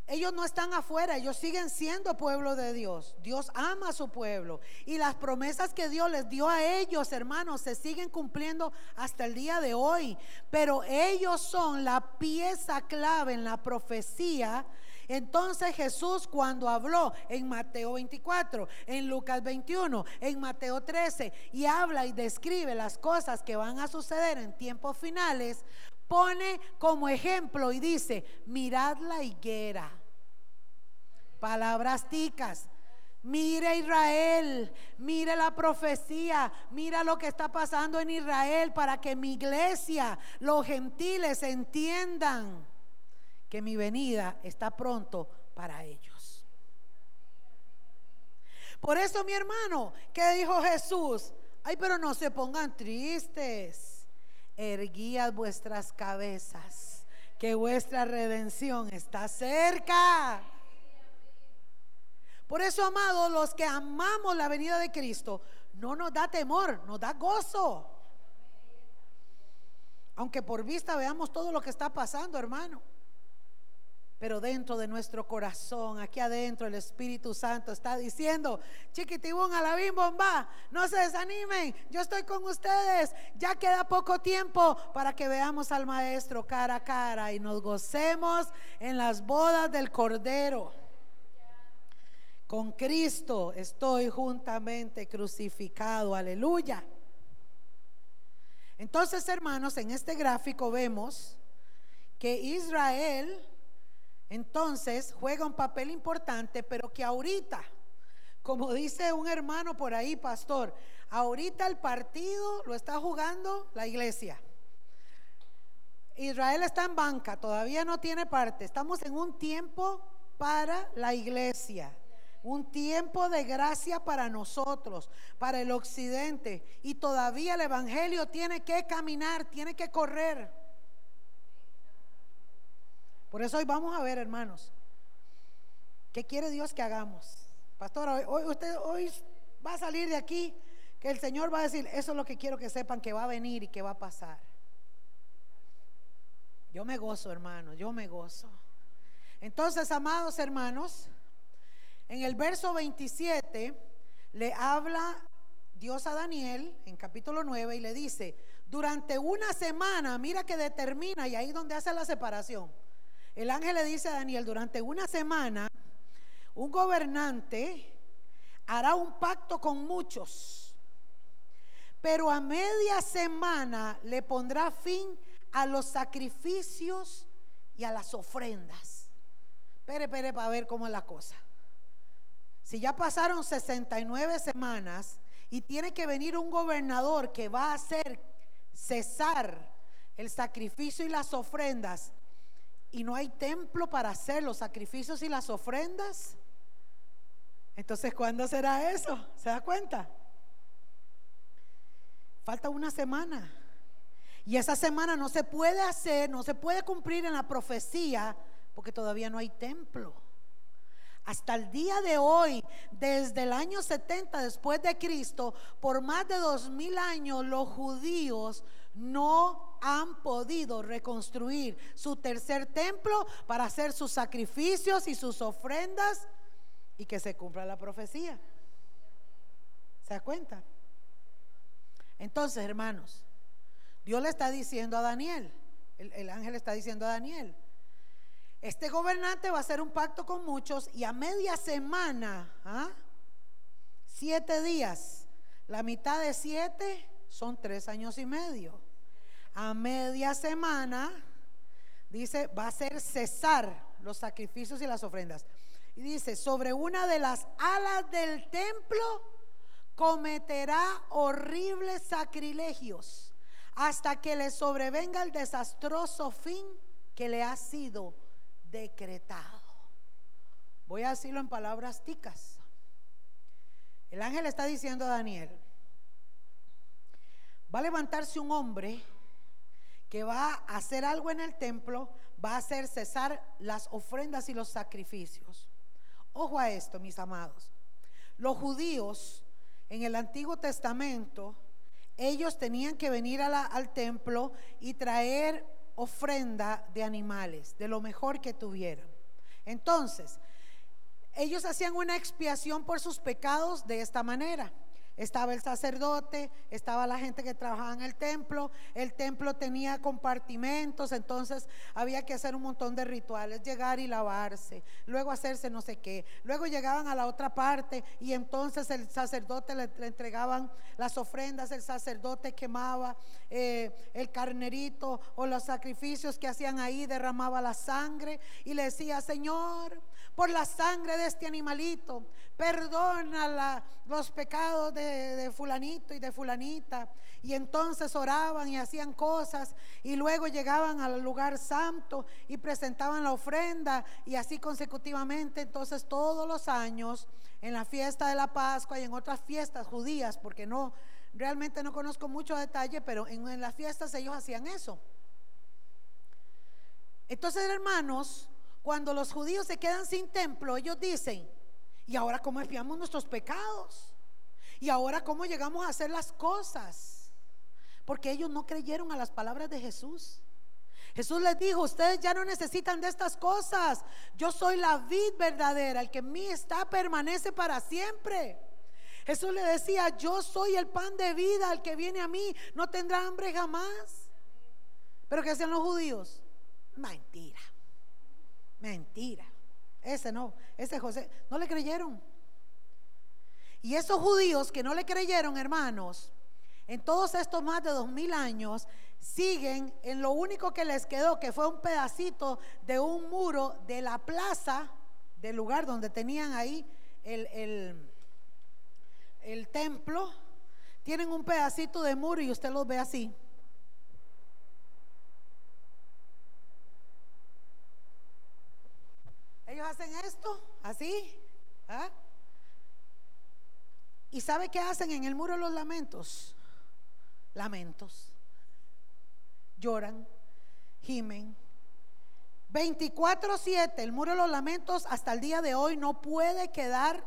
[0.08, 3.16] Ellos no están afuera, ellos siguen siendo pueblo de Dios.
[3.22, 4.60] Dios ama a su pueblo.
[4.84, 9.34] Y las promesas que Dios les dio a ellos, hermanos, se siguen cumpliendo hasta el
[9.34, 10.16] día de hoy.
[10.48, 14.64] Pero ellos son la pieza clave en la profecía.
[15.08, 22.06] Entonces Jesús cuando habló en Mateo 24, en Lucas 21, en Mateo 13, y habla
[22.06, 25.64] y describe las cosas que van a suceder en tiempos finales,
[26.08, 29.90] pone como ejemplo y dice, mirad la higuera.
[31.40, 32.68] Palabras ticas.
[33.22, 39.32] Mire Israel, mire la profecía, mira lo que está pasando en Israel para que mi
[39.32, 42.64] iglesia, los gentiles entiendan
[43.48, 46.46] que mi venida está pronto para ellos.
[48.80, 51.32] Por eso, mi hermano, ¿qué dijo Jesús?
[51.64, 53.95] Ay, pero no se pongan tristes.
[54.56, 57.04] Erguíad vuestras cabezas,
[57.38, 60.40] que vuestra redención está cerca.
[62.46, 65.42] Por eso, amados, los que amamos la venida de Cristo,
[65.74, 67.90] no nos da temor, nos da gozo.
[70.14, 72.80] Aunque por vista veamos todo lo que está pasando, hermano.
[74.18, 78.60] Pero dentro de nuestro corazón, aquí adentro, el Espíritu Santo está diciendo,
[78.92, 85.14] chiquitibón, alabín, bomba, no se desanimen, yo estoy con ustedes, ya queda poco tiempo para
[85.14, 88.48] que veamos al Maestro cara a cara y nos gocemos
[88.80, 90.72] en las bodas del Cordero.
[92.46, 96.82] Con Cristo estoy juntamente crucificado, aleluya.
[98.78, 101.36] Entonces, hermanos, en este gráfico vemos
[102.18, 103.46] que Israel
[104.28, 107.62] entonces juega un papel importante, pero que ahorita,
[108.42, 110.74] como dice un hermano por ahí, pastor,
[111.10, 114.40] ahorita el partido lo está jugando la iglesia.
[116.16, 118.64] Israel está en banca, todavía no tiene parte.
[118.64, 120.00] Estamos en un tiempo
[120.38, 121.94] para la iglesia
[122.46, 126.78] un tiempo de gracia para nosotros, para el occidente.
[126.82, 130.48] Y todavía el Evangelio tiene que caminar, tiene que correr.
[133.30, 134.72] Por eso hoy vamos a ver, hermanos,
[136.12, 137.52] ¿qué quiere Dios que hagamos?
[137.78, 139.10] Pastor, hoy, usted hoy
[139.64, 140.54] va a salir de aquí
[140.98, 143.24] que el Señor va a decir, eso es lo que quiero que sepan que va
[143.24, 144.38] a venir y que va a pasar.
[146.72, 148.50] Yo me gozo, hermanos, yo me gozo.
[149.40, 151.08] Entonces, amados hermanos,
[152.08, 153.74] en el verso 27
[154.32, 155.16] le habla
[155.74, 161.28] Dios a Daniel en capítulo 9 y le dice, durante una semana, mira que determina,
[161.28, 162.70] y ahí donde hace la separación,
[163.36, 165.68] el ángel le dice a Daniel, durante una semana,
[166.54, 167.92] un gobernante
[168.66, 170.74] hará un pacto con muchos,
[172.00, 175.18] pero a media semana le pondrá fin
[175.52, 177.26] a los sacrificios
[177.76, 179.10] y a las ofrendas.
[179.76, 181.36] Espere, espere para ver cómo es la cosa.
[182.62, 185.18] Si ya pasaron 69 semanas
[185.50, 188.18] y tiene que venir un gobernador que va a hacer
[188.72, 189.76] cesar
[190.16, 192.12] el sacrificio y las ofrendas
[192.96, 196.34] y no hay templo para hacer los sacrificios y las ofrendas,
[197.76, 199.22] entonces ¿cuándo será eso?
[199.36, 200.08] ¿Se da cuenta?
[202.42, 203.52] Falta una semana.
[204.46, 208.34] Y esa semana no se puede hacer, no se puede cumplir en la profecía
[208.74, 210.14] porque todavía no hay templo.
[211.26, 216.36] Hasta el día de hoy, desde el año 70 después de Cristo, por más de
[216.36, 224.12] dos mil años, los judíos no han podido reconstruir su tercer templo para hacer sus
[224.12, 226.26] sacrificios y sus ofrendas
[226.98, 228.38] y que se cumpla la profecía.
[230.02, 230.62] ¿Se da cuenta?
[232.18, 233.22] Entonces, hermanos,
[234.04, 235.52] Dios le está diciendo a Daniel,
[235.98, 237.54] el, el ángel está diciendo a Daniel,
[238.62, 242.90] este gobernante va a hacer un pacto con muchos y a media semana, ¿ah?
[244.06, 245.26] siete días,
[245.66, 248.80] la mitad de siete son tres años y medio.
[249.56, 251.10] A media semana,
[252.10, 255.46] dice, va a hacer cesar los sacrificios y las ofrendas.
[255.94, 259.22] Y dice, sobre una de las alas del templo
[259.94, 263.32] cometerá horribles sacrilegios
[263.76, 266.66] hasta que le sobrevenga el desastroso fin
[267.14, 268.14] que le ha sido
[268.70, 269.62] decretado.
[270.86, 272.58] Voy a decirlo en palabras ticas.
[274.10, 275.50] El ángel está diciendo a Daniel,
[277.74, 279.02] va a levantarse un hombre
[280.16, 282.08] que va a hacer algo en el templo,
[282.42, 285.68] va a hacer cesar las ofrendas y los sacrificios.
[286.32, 287.70] Ojo a esto, mis amados.
[288.38, 289.44] Los judíos
[289.90, 291.54] en el Antiguo Testamento,
[292.16, 298.54] ellos tenían que venir al templo y traer ofrenda de animales, de lo mejor que
[298.54, 299.10] tuvieran.
[299.66, 300.40] Entonces,
[301.34, 304.72] ellos hacían una expiación por sus pecados de esta manera.
[305.16, 311.12] Estaba el sacerdote, estaba la gente que trabajaba en el templo, el templo tenía compartimentos,
[311.12, 315.96] entonces había que hacer un montón de rituales, llegar y lavarse, luego hacerse no sé
[315.96, 321.70] qué, luego llegaban a la otra parte y entonces el sacerdote le, entregaban las ofrendas,
[321.70, 323.16] el sacerdote quemaba
[323.48, 329.20] eh, el carnerito o los sacrificios que hacían ahí, derramaba la sangre y le decía,
[329.22, 330.00] Señor,
[330.34, 337.08] por la sangre de este animalito, perdona los pecados de de, fulanito y de fulanita.
[337.42, 343.32] Y entonces oraban y hacían cosas y luego llegaban al lugar santo y presentaban la
[343.32, 345.62] ofrenda y así consecutivamente.
[345.62, 347.26] Entonces todos los años
[347.60, 350.92] en la fiesta de la Pascua y en otras fiestas judías, porque no,
[351.34, 354.98] realmente no conozco mucho detalle, pero en, en las fiestas ellos hacían eso.
[357.28, 358.48] Entonces, hermanos,
[358.82, 361.48] cuando los judíos se quedan sin templo, ellos dicen,
[362.06, 364.15] ¿y ahora cómo expiamos nuestros pecados?
[364.80, 367.30] ¿Y ahora cómo llegamos a hacer las cosas?
[368.04, 370.42] Porque ellos no creyeron a las palabras de Jesús.
[371.14, 374.04] Jesús les dijo, ustedes ya no necesitan de estas cosas.
[374.36, 378.58] Yo soy la vid verdadera, el que en mí está permanece para siempre.
[379.24, 382.88] Jesús le decía, yo soy el pan de vida, el que viene a mí no
[382.88, 384.30] tendrá hambre jamás.
[385.28, 386.42] Pero ¿qué hacían los judíos?
[386.96, 387.60] Mentira.
[388.78, 389.44] Mentira.
[390.02, 392.22] Ese no, ese José, no le creyeron.
[393.82, 396.32] Y esos judíos que no le creyeron, hermanos,
[396.86, 398.86] en todos estos más de dos mil años,
[399.20, 404.02] siguen en lo único que les quedó, que fue un pedacito de un muro de
[404.02, 404.90] la plaza,
[405.36, 406.86] del lugar donde tenían ahí
[407.24, 408.08] el,
[409.42, 410.32] el, templo.
[411.02, 413.34] Tienen un pedacito de muro y usted los ve así.
[419.66, 421.38] Ellos hacen esto, así.
[421.88, 422.10] ¿ah?
[424.30, 426.54] ¿Y sabe qué hacen en el muro los lamentos?
[427.54, 428.32] Lamentos.
[429.78, 430.26] Lloran,
[431.00, 431.56] gimen.
[432.72, 437.24] 24-7, el muro de los lamentos hasta el día de hoy no puede quedar,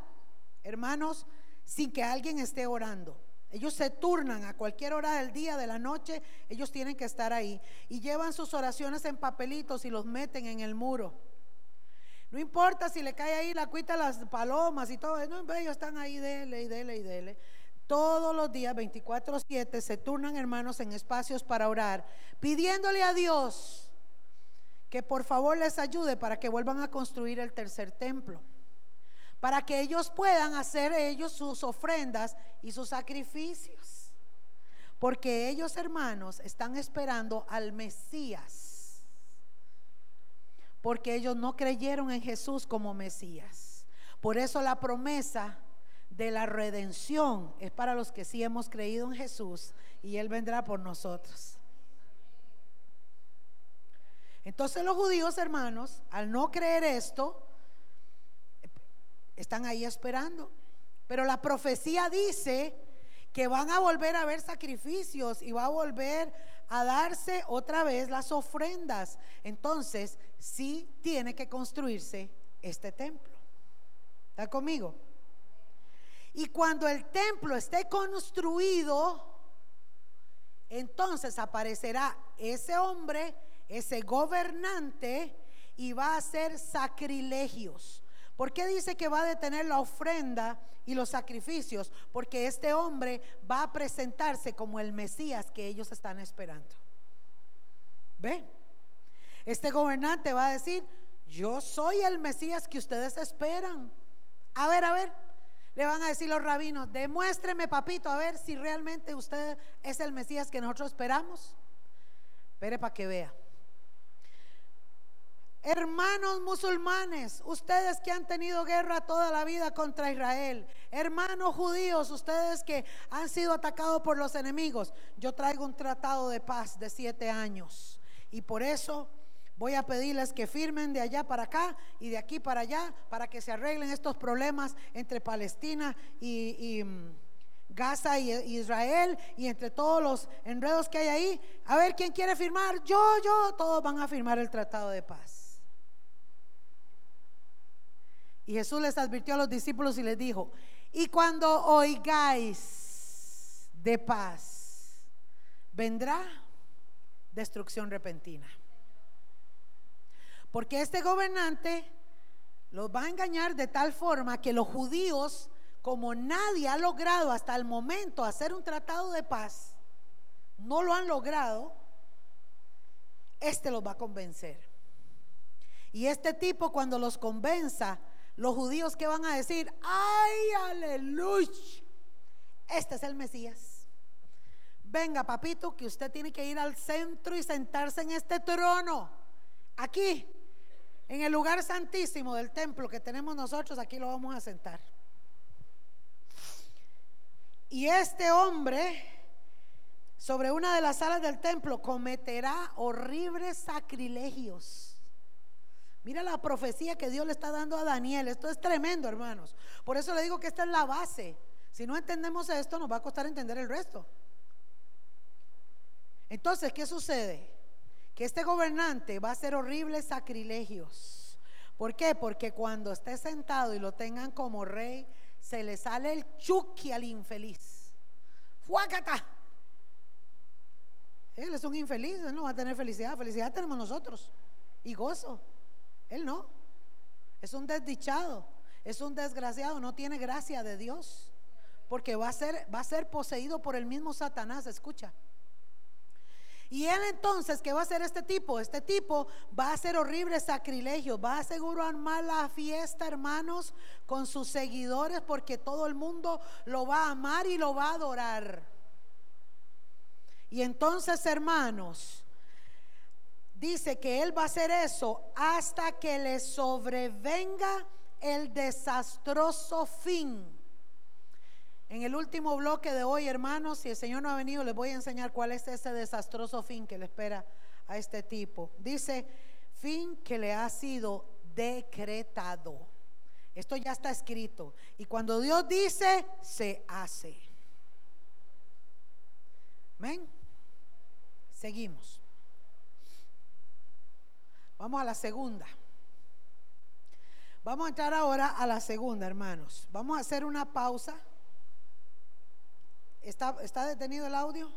[0.64, 1.26] hermanos,
[1.64, 3.20] sin que alguien esté orando.
[3.52, 7.34] Ellos se turnan a cualquier hora del día, de la noche, ellos tienen que estar
[7.34, 7.60] ahí.
[7.88, 11.29] Y llevan sus oraciones en papelitos y los meten en el muro.
[12.32, 15.72] No importa si le cae ahí la cuita a las palomas y todo, no, ellos
[15.72, 17.38] están ahí, dele y dele y dele.
[17.88, 22.06] Todos los días, 24-7, se turnan hermanos en espacios para orar,
[22.40, 23.92] pidiéndole a Dios
[24.92, 28.42] que por favor les ayude para que vuelvan a construir el tercer templo,
[29.40, 34.14] para que ellos puedan hacer ellos sus ofrendas y sus sacrificios,
[35.00, 38.69] porque ellos hermanos están esperando al Mesías
[40.82, 43.86] porque ellos no creyeron en Jesús como Mesías.
[44.22, 45.60] Por eso la promesa
[46.10, 50.64] de la redención es para los que sí hemos creído en Jesús y Él vendrá
[50.64, 51.58] por nosotros.
[54.44, 57.46] Entonces los judíos, hermanos, al no creer esto,
[59.36, 60.52] están ahí esperando.
[61.08, 62.76] Pero la profecía dice
[63.32, 66.34] que van a volver a ver sacrificios y va a volver
[66.70, 69.18] a darse otra vez las ofrendas.
[69.44, 73.34] Entonces, sí tiene que construirse este templo.
[74.30, 74.96] ¿Está conmigo?
[76.34, 79.26] Y cuando el templo esté construido,
[80.70, 83.36] entonces aparecerá ese hombre,
[83.68, 85.36] ese gobernante,
[85.76, 88.04] y va a hacer sacrilegios.
[88.40, 91.92] ¿Por qué dice que va a detener la ofrenda y los sacrificios?
[92.14, 93.22] Porque este hombre
[93.52, 96.74] va a presentarse como el Mesías que ellos están esperando.
[98.18, 98.50] ¿Ve?
[99.44, 100.86] Este gobernante va a decir,
[101.28, 103.92] yo soy el Mesías que ustedes esperan.
[104.54, 105.12] A ver, a ver,
[105.76, 110.14] le van a decir los rabinos, demuéstreme papito, a ver si realmente usted es el
[110.14, 111.58] Mesías que nosotros esperamos.
[112.54, 113.34] Espere para que vea.
[115.72, 122.64] Hermanos musulmanes, ustedes que han tenido guerra toda la vida contra Israel, hermanos judíos, ustedes
[122.64, 127.30] que han sido atacados por los enemigos, yo traigo un tratado de paz de siete
[127.30, 128.00] años
[128.32, 129.10] y por eso
[129.58, 133.28] Voy a pedirles que firmen de allá para acá y de aquí para allá para
[133.28, 137.12] que se arreglen estos problemas entre Palestina y, mm,
[137.68, 141.42] Gaza y Israel y entre todos los enredos que hay ahí.
[141.66, 142.82] A ver quién quiere firmar.
[142.86, 145.39] Yo, yo, todos van a firmar el tratado de paz.
[148.50, 150.52] Y Jesús les advirtió a los discípulos y les dijo,
[150.92, 155.06] y cuando oigáis de paz,
[155.72, 156.20] vendrá
[157.32, 158.50] destrucción repentina.
[160.50, 161.88] Porque este gobernante
[162.72, 165.52] los va a engañar de tal forma que los judíos,
[165.84, 169.76] como nadie ha logrado hasta el momento hacer un tratado de paz,
[170.58, 171.76] no lo han logrado,
[173.40, 174.68] este los va a convencer.
[175.92, 178.00] Y este tipo cuando los convenza,
[178.40, 181.52] los judíos que van a decir, ay, aleluya,
[182.70, 183.86] este es el Mesías.
[184.82, 189.10] Venga, papito, que usted tiene que ir al centro y sentarse en este trono.
[189.76, 190.26] Aquí,
[191.10, 194.80] en el lugar santísimo del templo que tenemos nosotros, aquí lo vamos a sentar.
[197.68, 199.04] Y este hombre
[200.16, 204.99] sobre una de las salas del templo cometerá horribles sacrilegios.
[206.10, 208.30] Mira la profecía que Dios le está dando a Daniel.
[208.30, 209.56] Esto es tremendo, hermanos.
[209.84, 211.38] Por eso le digo que esta es la base.
[211.72, 214.08] Si no entendemos esto, nos va a costar entender el resto.
[216.28, 217.48] Entonces, ¿qué sucede?
[218.16, 221.38] Que este gobernante va a hacer horribles sacrilegios.
[221.78, 222.16] ¿Por qué?
[222.16, 225.06] Porque cuando esté sentado y lo tengan como rey,
[225.40, 227.94] se le sale el chuki al infeliz.
[228.62, 229.24] ¡Fuácata!
[231.36, 233.16] Él es un infeliz, él no va a tener felicidad.
[233.16, 234.32] Felicidad tenemos nosotros
[234.84, 235.40] y gozo.
[236.10, 236.48] Él no.
[237.42, 238.46] Es un desdichado,
[238.84, 241.32] es un desgraciado, no tiene gracia de Dios.
[241.88, 245.14] Porque va a ser, va a ser poseído por el mismo Satanás, escucha.
[246.72, 248.60] Y él entonces, ¿qué va a hacer este tipo?
[248.60, 249.28] Este tipo
[249.60, 253.74] va a hacer horribles sacrilegios, va a asegurar mal la fiesta, hermanos,
[254.06, 257.96] con sus seguidores, porque todo el mundo lo va a amar y lo va a
[257.96, 258.62] adorar.
[260.52, 262.24] Y entonces, hermanos,
[263.60, 267.86] dice que él va a hacer eso hasta que le sobrevenga
[268.22, 270.58] el desastroso fin.
[271.90, 274.90] En el último bloque de hoy, hermanos, si el Señor no ha venido, les voy
[274.90, 277.46] a enseñar cuál es ese desastroso fin que le espera
[277.88, 278.72] a este tipo.
[278.78, 279.26] Dice,
[279.74, 282.88] fin que le ha sido decretado.
[283.56, 284.76] Esto ya está escrito.
[284.98, 287.36] Y cuando Dios dice, se hace.
[289.98, 290.30] Amén.
[291.52, 292.19] Seguimos.
[294.80, 295.68] Vamos a la segunda.
[297.66, 299.90] Vamos a entrar ahora a la segunda, hermanos.
[299.92, 301.20] Vamos a hacer una pausa.
[303.22, 304.72] ¿Está, está detenido el audio?